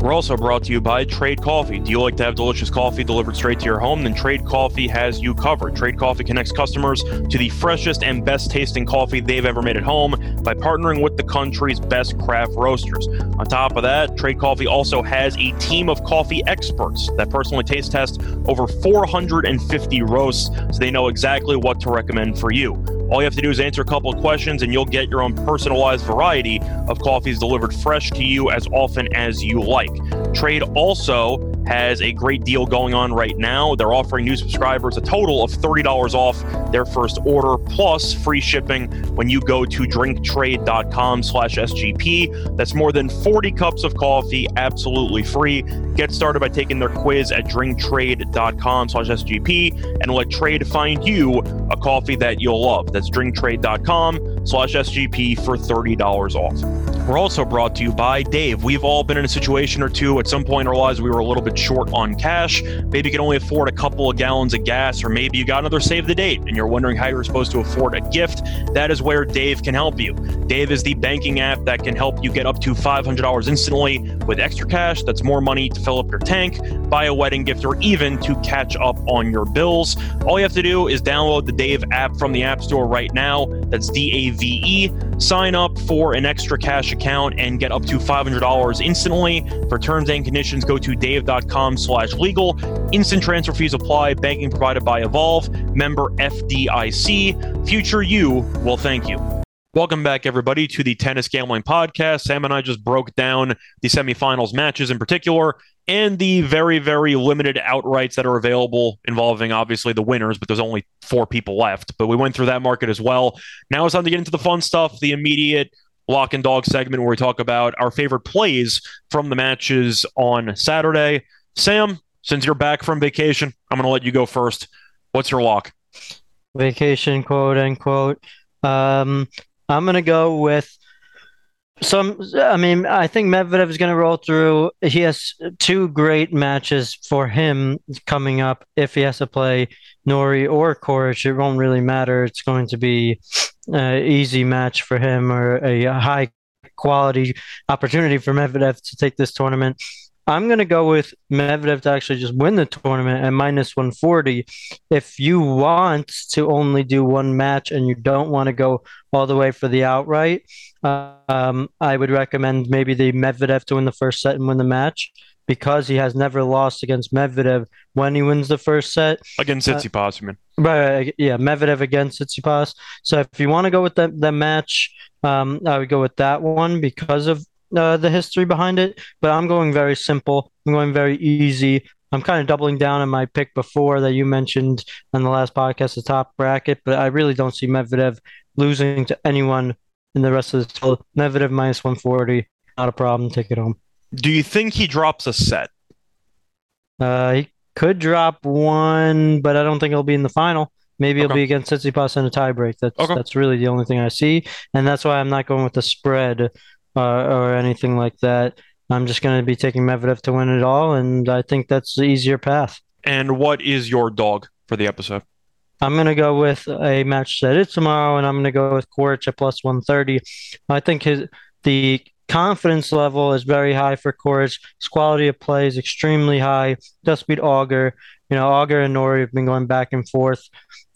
[0.00, 1.80] We're also brought to you by Trade Coffee.
[1.80, 4.04] Do you like to have delicious coffee delivered straight to your home?
[4.04, 5.74] Then Trade Coffee has you covered.
[5.74, 9.82] Trade Coffee connects customers to the freshest and best tasting coffee they've ever made at
[9.82, 10.12] home
[10.44, 13.08] by partnering with the country's best craft roasters.
[13.08, 17.64] On top of that, Trade Coffee also has a team of coffee experts that personally
[17.64, 22.99] taste test over 450 roasts so they know exactly what to recommend for you.
[23.10, 25.20] All you have to do is answer a couple of questions, and you'll get your
[25.22, 29.90] own personalized variety of coffees delivered fresh to you as often as you like.
[30.32, 31.38] Trade also
[31.70, 33.76] has a great deal going on right now.
[33.76, 38.90] They're offering new subscribers a total of $30 off their first order plus free shipping
[39.14, 42.56] when you go to drinktrade.com slash SGP.
[42.56, 45.62] That's more than 40 cups of coffee absolutely free.
[45.94, 51.38] Get started by taking their quiz at drinktrade.com slash SGP and let Trade find you
[51.70, 52.92] a coffee that you'll love.
[52.92, 56.90] That's drinktrade.com slash SGP for $30 off.
[57.08, 58.64] We're also brought to you by Dave.
[58.64, 61.10] We've all been in a situation or two at some point in our lives we
[61.10, 62.62] were a little bit short on cash.
[62.62, 65.60] Maybe you can only afford a couple of gallons of gas, or maybe you got
[65.60, 68.42] another save the date and you're wondering how you're supposed to afford a gift.
[68.74, 70.14] That is where Dave can help you.
[70.46, 74.40] Dave is the banking app that can help you get up to $500 instantly with
[74.40, 75.02] extra cash.
[75.02, 78.34] That's more money to fill up your tank, buy a wedding gift, or even to
[78.40, 79.96] catch up on your bills.
[80.24, 83.12] All you have to do is download the Dave app from the App Store right
[83.12, 83.46] now.
[83.66, 84.90] That's D A V E.
[85.18, 89.46] Sign up for an extra cash account and get up to $500 instantly.
[89.68, 92.58] For terms and conditions, go to dave.com slash legal.
[92.92, 94.14] Instant transfer fees apply.
[94.14, 95.48] Banking provided by Evolve.
[95.74, 97.66] Member FDIC.
[97.68, 98.30] Future you
[98.64, 99.18] will thank you.
[99.74, 102.22] Welcome back, everybody, to the Tennis Gambling Podcast.
[102.22, 107.14] Sam and I just broke down the semifinals matches in particular and the very, very
[107.14, 111.96] limited outrights that are available involving obviously the winners, but there's only four people left.
[111.98, 113.40] But we went through that market as well.
[113.70, 115.70] Now it's time to get into the fun stuff, the immediate
[116.08, 120.54] lock and dog segment where we talk about our favorite plays from the matches on
[120.56, 121.24] Saturday.
[121.56, 124.68] Sam, since you're back from vacation, I'm going to let you go first.
[125.12, 125.72] What's your lock?
[126.56, 128.22] Vacation, quote unquote.
[128.62, 129.28] Um,
[129.68, 130.76] I'm gonna go with
[131.80, 132.20] some.
[132.34, 134.72] I mean, I think Medvedev is gonna roll through.
[134.80, 138.64] He has two great matches for him coming up.
[138.76, 139.68] If he has to play
[140.04, 142.24] Norrie or Coric, it won't really matter.
[142.24, 143.20] It's going to be
[143.68, 146.30] an easy match for him or a high
[146.76, 147.36] quality
[147.68, 149.80] opportunity for Medvedev to take this tournament.
[150.30, 154.46] I'm going to go with Medvedev to actually just win the tournament at minus 140.
[154.88, 159.26] If you want to only do one match and you don't want to go all
[159.26, 160.44] the way for the outright,
[160.84, 164.62] um, I would recommend maybe the Medvedev to win the first set and win the
[164.62, 165.10] match
[165.48, 169.18] because he has never lost against Medvedev when he wins the first set.
[169.40, 170.38] Against Tsitsipas, uh, man.
[170.56, 172.76] Right, yeah, Medvedev against Tsitsipas.
[173.02, 176.14] So if you want to go with that, that match, um, I would go with
[176.16, 177.44] that one because of
[177.76, 179.00] uh, the history behind it.
[179.20, 180.52] But I'm going very simple.
[180.66, 181.84] I'm going very easy.
[182.12, 185.54] I'm kind of doubling down on my pick before that you mentioned on the last
[185.54, 188.18] podcast, the top bracket, but I really don't see Medvedev
[188.56, 189.76] losing to anyone
[190.14, 191.04] in the rest of the field.
[191.16, 193.30] Medvedev minus 140, not a problem.
[193.30, 193.78] Take it home.
[194.12, 195.70] Do you think he drops a set?
[196.98, 200.72] Uh, he could drop one, but I don't think it'll be in the final.
[200.98, 202.74] Maybe it'll be against Tsitsipas in a tiebreak.
[202.78, 203.14] That's okay.
[203.14, 204.44] that's really the only thing I see,
[204.74, 206.50] and that's why I'm not going with the spread
[206.96, 208.60] uh, or anything like that.
[208.90, 211.94] I'm just going to be taking Medvedev to win it all, and I think that's
[211.94, 212.80] the easier path.
[213.04, 215.22] And what is your dog for the episode?
[215.80, 218.74] I'm going to go with a match that is tomorrow, and I'm going to go
[218.74, 220.20] with Coric at plus 130.
[220.68, 221.26] I think his
[221.62, 224.58] the confidence level is very high for Coric.
[224.78, 226.76] His quality of play is extremely high.
[227.04, 227.94] Just beat Auger.
[228.28, 230.48] You know, Auger and Norrie have been going back and forth.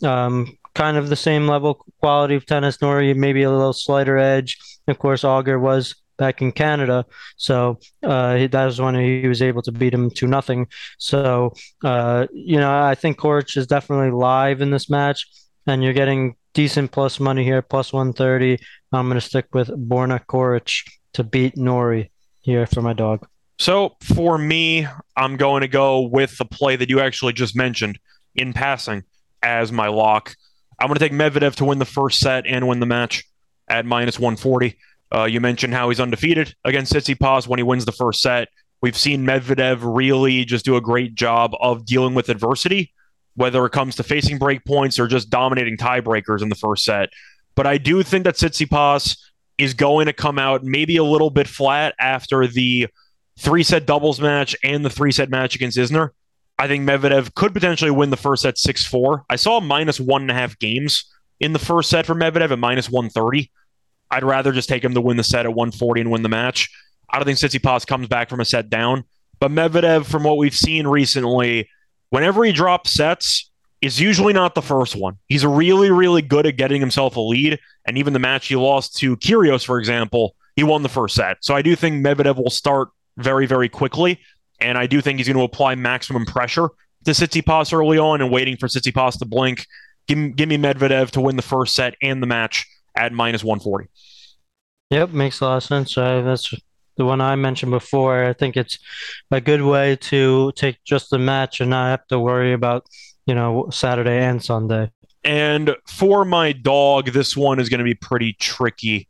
[0.02, 2.82] Um, kind of the same level quality of tennis.
[2.82, 4.58] Norrie maybe a little slighter edge.
[4.86, 7.04] Of course, Auger was back in Canada,
[7.36, 10.68] so uh, that was when he was able to beat him to nothing.
[10.98, 15.26] So uh, you know, I think Coric is definitely live in this match,
[15.66, 18.58] and you're getting decent plus money here, plus 130.
[18.92, 22.10] I'm going to stick with Borna Coric to beat Norrie
[22.40, 23.26] here for my dog.
[23.58, 27.98] So for me, I'm going to go with the play that you actually just mentioned
[28.34, 29.04] in passing
[29.42, 30.34] as my lock.
[30.80, 33.24] I'm going to take Medvedev to win the first set and win the match
[33.68, 34.76] at minus 140.
[35.14, 38.48] Uh, you mentioned how he's undefeated against Tsitsipas when he wins the first set.
[38.82, 42.92] We've seen Medvedev really just do a great job of dealing with adversity,
[43.34, 47.10] whether it comes to facing break points or just dominating tiebreakers in the first set.
[47.54, 49.16] But I do think that Tsitsipas
[49.56, 52.88] is going to come out maybe a little bit flat after the
[53.38, 56.10] three set doubles match and the three set match against Isner.
[56.58, 59.24] I think Medvedev could potentially win the first set 6 4.
[59.28, 61.04] I saw minus one and a half games
[61.40, 63.50] in the first set for Medvedev at minus 130.
[64.10, 66.70] I'd rather just take him to win the set at 140 and win the match.
[67.10, 69.04] I don't think Tsitsipas comes back from a set down.
[69.40, 71.68] But Medvedev, from what we've seen recently,
[72.10, 73.50] whenever he drops sets,
[73.82, 75.18] is usually not the first one.
[75.28, 77.58] He's really, really good at getting himself a lead.
[77.86, 81.38] And even the match he lost to Kyrgios, for example, he won the first set.
[81.40, 84.20] So I do think Medvedev will start very, very quickly.
[84.60, 86.68] And I do think he's going to apply maximum pressure
[87.04, 89.66] to Tsitsipas early on and waiting for Tsitsipas to blink.
[90.06, 93.88] Give, give me Medvedev to win the first set and the match at minus 140.
[94.90, 95.96] Yep, makes a lot of sense.
[95.96, 96.52] Uh, that's
[96.96, 98.24] the one I mentioned before.
[98.24, 98.78] I think it's
[99.30, 102.86] a good way to take just the match and not have to worry about
[103.26, 104.90] you know, Saturday and Sunday.
[105.24, 109.08] And for my dog, this one is going to be pretty tricky.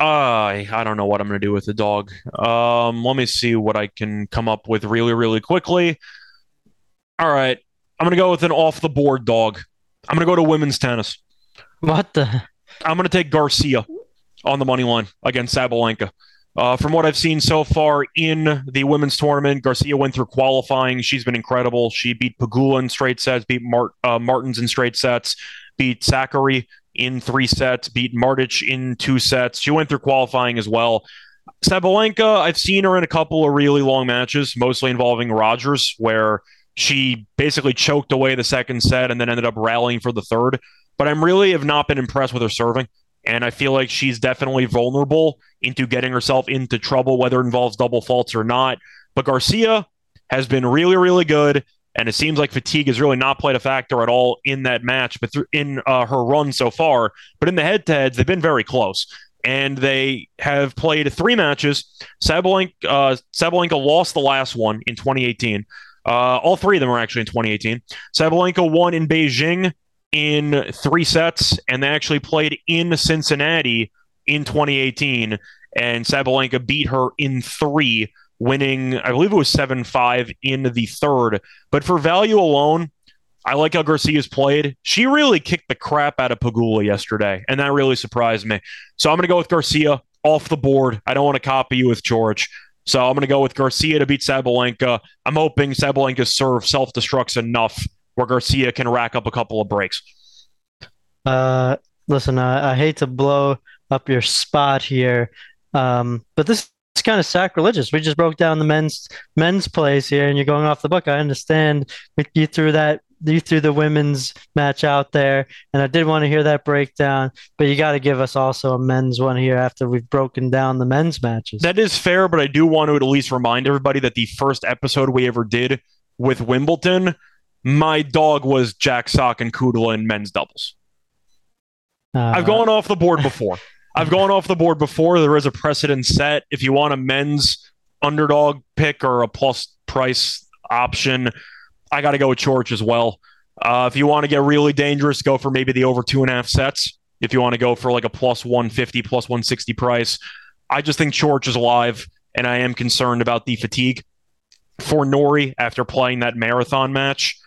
[0.00, 2.12] Uh, I don't know what I'm going to do with the dog.
[2.38, 5.98] Um, let me see what I can come up with really, really quickly.
[7.18, 7.58] All right.
[7.98, 9.60] I'm going to go with an off the board dog.
[10.08, 11.18] I'm going to go to women's tennis.
[11.80, 12.42] What the?
[12.84, 13.86] I'm going to take Garcia
[14.44, 16.10] on the money line against Sabalenka.
[16.56, 21.00] Uh, from what I've seen so far in the women's tournament, Garcia went through qualifying.
[21.00, 21.90] She's been incredible.
[21.90, 25.34] She beat Pegula in straight sets, beat Mart, uh, Martins in straight sets,
[25.76, 29.60] beat Sakkari in three sets, beat Martic in two sets.
[29.60, 31.04] She went through qualifying as well.
[31.64, 36.40] Sabalenka, I've seen her in a couple of really long matches, mostly involving Rogers, where
[36.74, 40.58] she basically choked away the second set and then ended up rallying for the third.
[40.98, 42.88] But I'm really have not been impressed with her serving.
[43.26, 47.76] And I feel like she's definitely vulnerable into getting herself into trouble, whether it involves
[47.76, 48.78] double faults or not.
[49.14, 49.86] But Garcia
[50.30, 51.64] has been really, really good.
[51.96, 54.82] And it seems like fatigue has really not played a factor at all in that
[54.82, 57.12] match, but in uh, her run so far.
[57.38, 59.06] But in the head to heads, they've been very close.
[59.44, 61.84] And they have played three matches.
[62.22, 65.64] Sabalenka, uh, Sabalenka lost the last one in 2018.
[66.06, 67.82] Uh, all three of them are actually in 2018.
[68.14, 69.72] Sabalenka won in Beijing
[70.12, 73.90] in three sets, and they actually played in Cincinnati
[74.26, 75.38] in 2018.
[75.76, 80.86] And Sabalenka beat her in three, winning, I believe it was 7 5 in the
[80.86, 81.40] third.
[81.70, 82.90] But for value alone,
[83.46, 84.76] I like how Garcia's played.
[84.82, 88.60] She really kicked the crap out of Pegula yesterday, and that really surprised me.
[88.96, 91.02] So I'm going to go with Garcia off the board.
[91.06, 92.48] I don't want to copy you with George.
[92.86, 95.00] So I'm going to go with Garcia to beat Sabalenka.
[95.24, 99.68] I'm hoping Sabalenka's serve self destructs enough where Garcia can rack up a couple of
[99.68, 100.02] breaks?
[101.24, 101.76] Uh,
[102.08, 103.58] listen, I, I hate to blow
[103.90, 105.30] up your spot here,
[105.72, 107.92] um, but this is kind of sacrilegious.
[107.92, 111.08] We just broke down the men's men's plays here, and you're going off the book.
[111.08, 111.90] I understand
[112.34, 116.28] you threw that you threw the women's match out there, and I did want to
[116.28, 117.30] hear that breakdown.
[117.58, 120.78] But you got to give us also a men's one here after we've broken down
[120.78, 121.62] the men's matches.
[121.62, 124.64] That is fair, but I do want to at least remind everybody that the first
[124.64, 125.80] episode we ever did
[126.18, 127.14] with Wimbledon,
[127.62, 130.76] my dog was Jack Sock and Kudla in men's doubles.
[132.14, 133.58] Uh, I've gone off the board before.
[133.96, 135.20] I've gone off the board before.
[135.20, 136.44] There is a precedent set.
[136.50, 137.70] If you want a men's
[138.02, 141.30] underdog pick or a plus price option,
[141.94, 143.20] I got to go with Coric as well.
[143.62, 146.30] Uh, if you want to get really dangerous, go for maybe the over two and
[146.30, 146.98] a half sets.
[147.20, 150.18] If you want to go for like a plus 150, plus 160 price,
[150.68, 154.02] I just think Coric is alive, and I am concerned about the fatigue
[154.80, 157.38] for Norrie after playing that marathon match.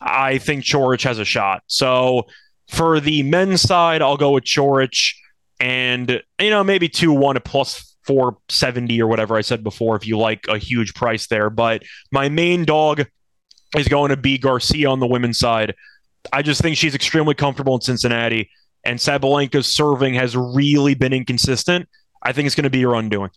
[0.00, 1.62] I think Coric has a shot.
[1.68, 2.26] So
[2.68, 5.14] for the men's side, I'll go with Coric
[5.60, 10.04] and you know maybe two one at plus 470 or whatever I said before if
[10.08, 11.50] you like a huge price there.
[11.50, 13.06] But my main dog
[13.76, 15.74] is going to be Garcia on the women's side.
[16.32, 18.50] I just think she's extremely comfortable in Cincinnati,
[18.84, 21.88] and Sabalenka's serving has really been inconsistent.
[22.22, 23.30] I think it's going to be her undoing.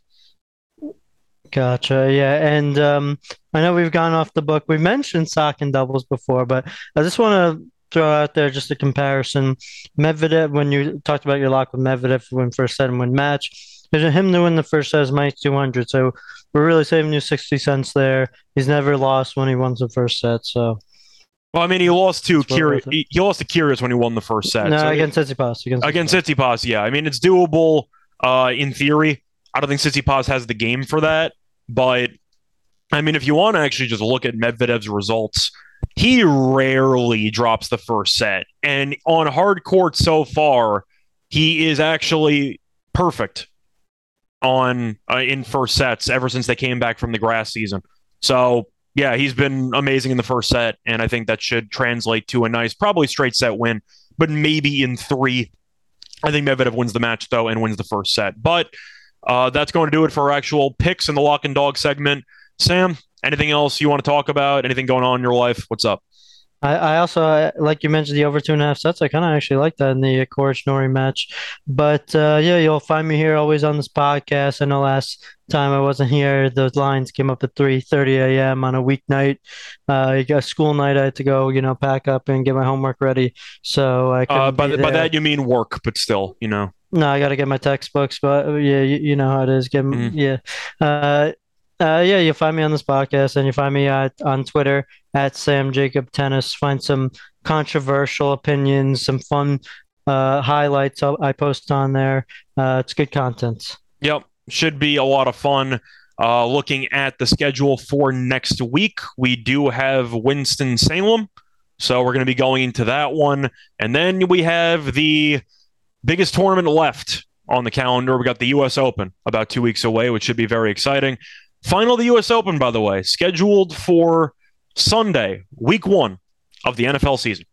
[1.51, 2.11] Gotcha.
[2.11, 3.19] Yeah, and um,
[3.53, 4.65] I know we've gone off the book.
[4.67, 8.71] We mentioned sock and doubles before, but I just want to throw out there just
[8.71, 9.55] a comparison.
[9.97, 13.73] Medvedev, when you talked about your lock with Medvedev when first set and win match,
[13.91, 15.89] him to win the first set is minus 200.
[15.89, 16.13] So
[16.55, 18.29] we're really saving you 60 cents there.
[18.55, 20.45] He's never lost when he wins the first set.
[20.45, 20.79] So.
[21.53, 22.89] Well, I mean, he lost to Kyrgios.
[22.89, 24.69] He, he, lost to Kyrgios when he won the first set.
[24.69, 25.65] No, so against Tsitsipas.
[25.65, 26.81] Against, against Tsitsipas, yeah.
[26.81, 27.83] I mean, it's doable
[28.23, 29.21] uh, in theory.
[29.53, 31.33] I don't think Tsitsipas has the game for that,
[31.67, 32.11] but
[32.89, 35.51] I mean, if you want to actually just look at Medvedev's results,
[35.97, 38.45] he rarely drops the first set.
[38.63, 40.85] And on hard court so far,
[41.27, 42.61] he is actually
[42.93, 43.47] perfect
[44.45, 47.81] on uh, in first sets ever since they came back from the grass season.
[48.21, 52.27] So, yeah, he's been amazing in the first set and I think that should translate
[52.29, 53.81] to a nice probably straight set win,
[54.17, 55.51] but maybe in 3.
[56.23, 58.41] I think Medvedev wins the match though and wins the first set.
[58.41, 58.73] But
[59.25, 61.77] uh, that's going to do it for our actual picks in the lock and dog
[61.77, 62.23] segment.
[62.59, 64.65] Sam, anything else you want to talk about?
[64.65, 65.65] Anything going on in your life?
[65.67, 66.03] What's up?
[66.61, 69.01] I, I also, like you mentioned, the over two and a half sets.
[69.01, 71.33] I kind of actually like that in the Coric Norrie match.
[71.67, 74.61] But uh, yeah, you'll find me here always on this podcast.
[74.61, 78.63] I know last time I wasn't here, those lines came up at 3:30 a.m.
[78.63, 79.37] on a weeknight.
[79.87, 80.97] Uh, a school night.
[80.97, 83.33] I had to go, you know, pack up and get my homework ready.
[83.61, 86.71] So I uh, by, the, by that you mean work, but still, you know.
[86.91, 89.67] No, I got to get my textbooks, but yeah, you, you know how it is.
[89.67, 90.17] Get mm-hmm.
[90.17, 90.37] yeah.
[90.79, 91.33] Uh,
[91.79, 94.87] uh, yeah, you'll find me on this podcast and you find me at, on Twitter
[95.13, 96.53] at Sam Jacob Tennis.
[96.53, 97.11] Find some
[97.43, 99.59] controversial opinions, some fun
[100.07, 102.25] uh, highlights I post on there.
[102.55, 103.77] Uh, it's good content.
[104.01, 104.23] Yep.
[104.47, 105.81] Should be a lot of fun.
[106.21, 111.27] Uh, looking at the schedule for next week, we do have Winston Salem.
[111.77, 113.49] So we're going to be going into that one.
[113.79, 115.41] And then we have the
[116.05, 118.17] biggest tournament left on the calendar.
[118.17, 118.77] We got the U.S.
[118.77, 121.17] Open about two weeks away, which should be very exciting.
[121.65, 122.29] Final of the U.S.
[122.29, 124.33] Open, by the way, scheduled for
[124.75, 126.19] Sunday, week one
[126.63, 127.45] of the NFL season.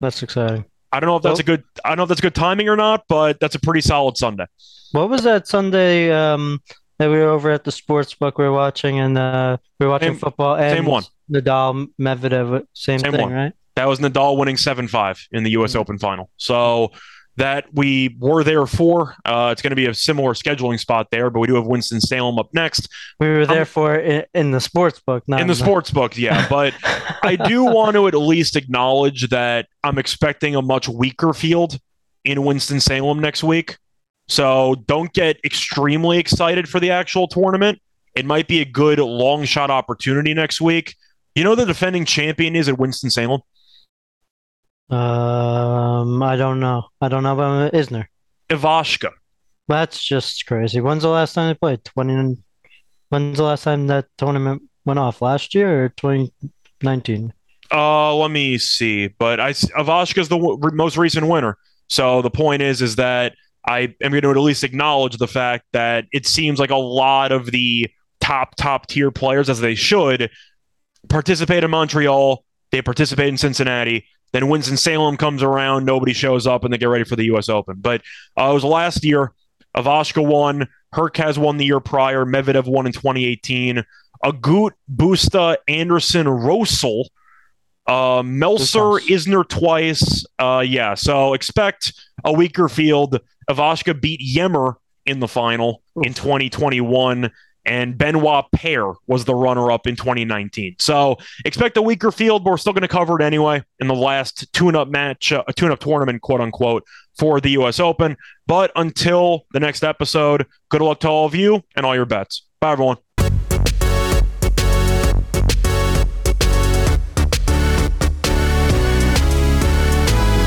[0.00, 0.64] That's exciting.
[0.90, 1.64] I don't know if that's well, a good.
[1.84, 4.46] I don't know if that's good timing or not, but that's a pretty solid Sunday.
[4.90, 6.60] What was that Sunday um,
[6.98, 9.92] that we were over at the sports book we were watching, and uh, we were
[9.92, 10.56] watching same, football?
[10.56, 11.04] And same one.
[11.30, 13.32] Nadal, Medvedev, same, same thing, one.
[13.32, 13.52] right?
[13.76, 15.70] That was Nadal winning seven five in the U.S.
[15.70, 15.78] Mm-hmm.
[15.78, 16.28] Open final.
[16.38, 16.90] So
[17.36, 19.16] that we were there for.
[19.24, 22.00] Uh, it's going to be a similar scheduling spot there, but we do have Winston
[22.00, 22.88] Salem up next.
[23.18, 25.90] We were there um, for in, in, the sports book, not in the, the sports
[25.90, 26.46] book, yeah.
[26.50, 26.74] But
[27.22, 31.78] I do want to at least acknowledge that I'm expecting a much weaker field
[32.24, 33.78] in Winston Salem next week.
[34.28, 37.80] So don't get extremely excited for the actual tournament.
[38.14, 40.94] It might be a good long shot opportunity next week.
[41.34, 43.40] You know the defending champion is at Winston Salem.
[44.92, 46.84] Um, I don't know.
[47.00, 48.04] I don't know about Isner.
[48.50, 49.12] Ivashka.
[49.66, 50.80] That's just crazy.
[50.82, 51.82] When's the last time they played?
[51.84, 52.36] Twenty.
[53.08, 55.22] When's the last time that tournament went off?
[55.22, 56.30] Last year or twenty
[56.82, 57.32] nineteen?
[57.72, 59.08] Uh, let me see.
[59.08, 61.56] But I Ivashka's the w- most recent winner.
[61.88, 63.34] So the point is, is that
[63.66, 67.32] I am going to at least acknowledge the fact that it seems like a lot
[67.32, 67.88] of the
[68.20, 70.30] top top tier players, as they should,
[71.08, 72.44] participate in Montreal.
[72.72, 74.06] They participate in Cincinnati.
[74.32, 77.48] Then Winston Salem comes around, nobody shows up, and they get ready for the U.S.
[77.48, 77.76] Open.
[77.80, 78.02] But
[78.38, 79.32] uh, it was last year.
[79.76, 80.68] Ivashka won.
[80.94, 82.24] Hurkacz won the year prior.
[82.24, 83.84] Medvedev won in 2018.
[84.24, 87.06] Agut, Busta, Anderson, Rosol,
[87.86, 90.24] uh, Melzer, Isner twice.
[90.38, 91.92] Uh, yeah, so expect
[92.24, 93.20] a weaker field.
[93.50, 94.76] Ivashka beat Ymer
[95.06, 96.06] in the final Oof.
[96.06, 97.30] in 2021
[97.64, 100.76] and Benoit Paire was the runner up in 2019.
[100.78, 103.94] So expect a weaker field, but we're still going to cover it anyway in the
[103.94, 106.84] last tune up match, uh, tune up tournament, quote unquote,
[107.18, 107.78] for the U.S.
[107.80, 108.16] Open.
[108.46, 112.46] But until the next episode, good luck to all of you and all your bets.
[112.60, 113.11] Bye, everyone.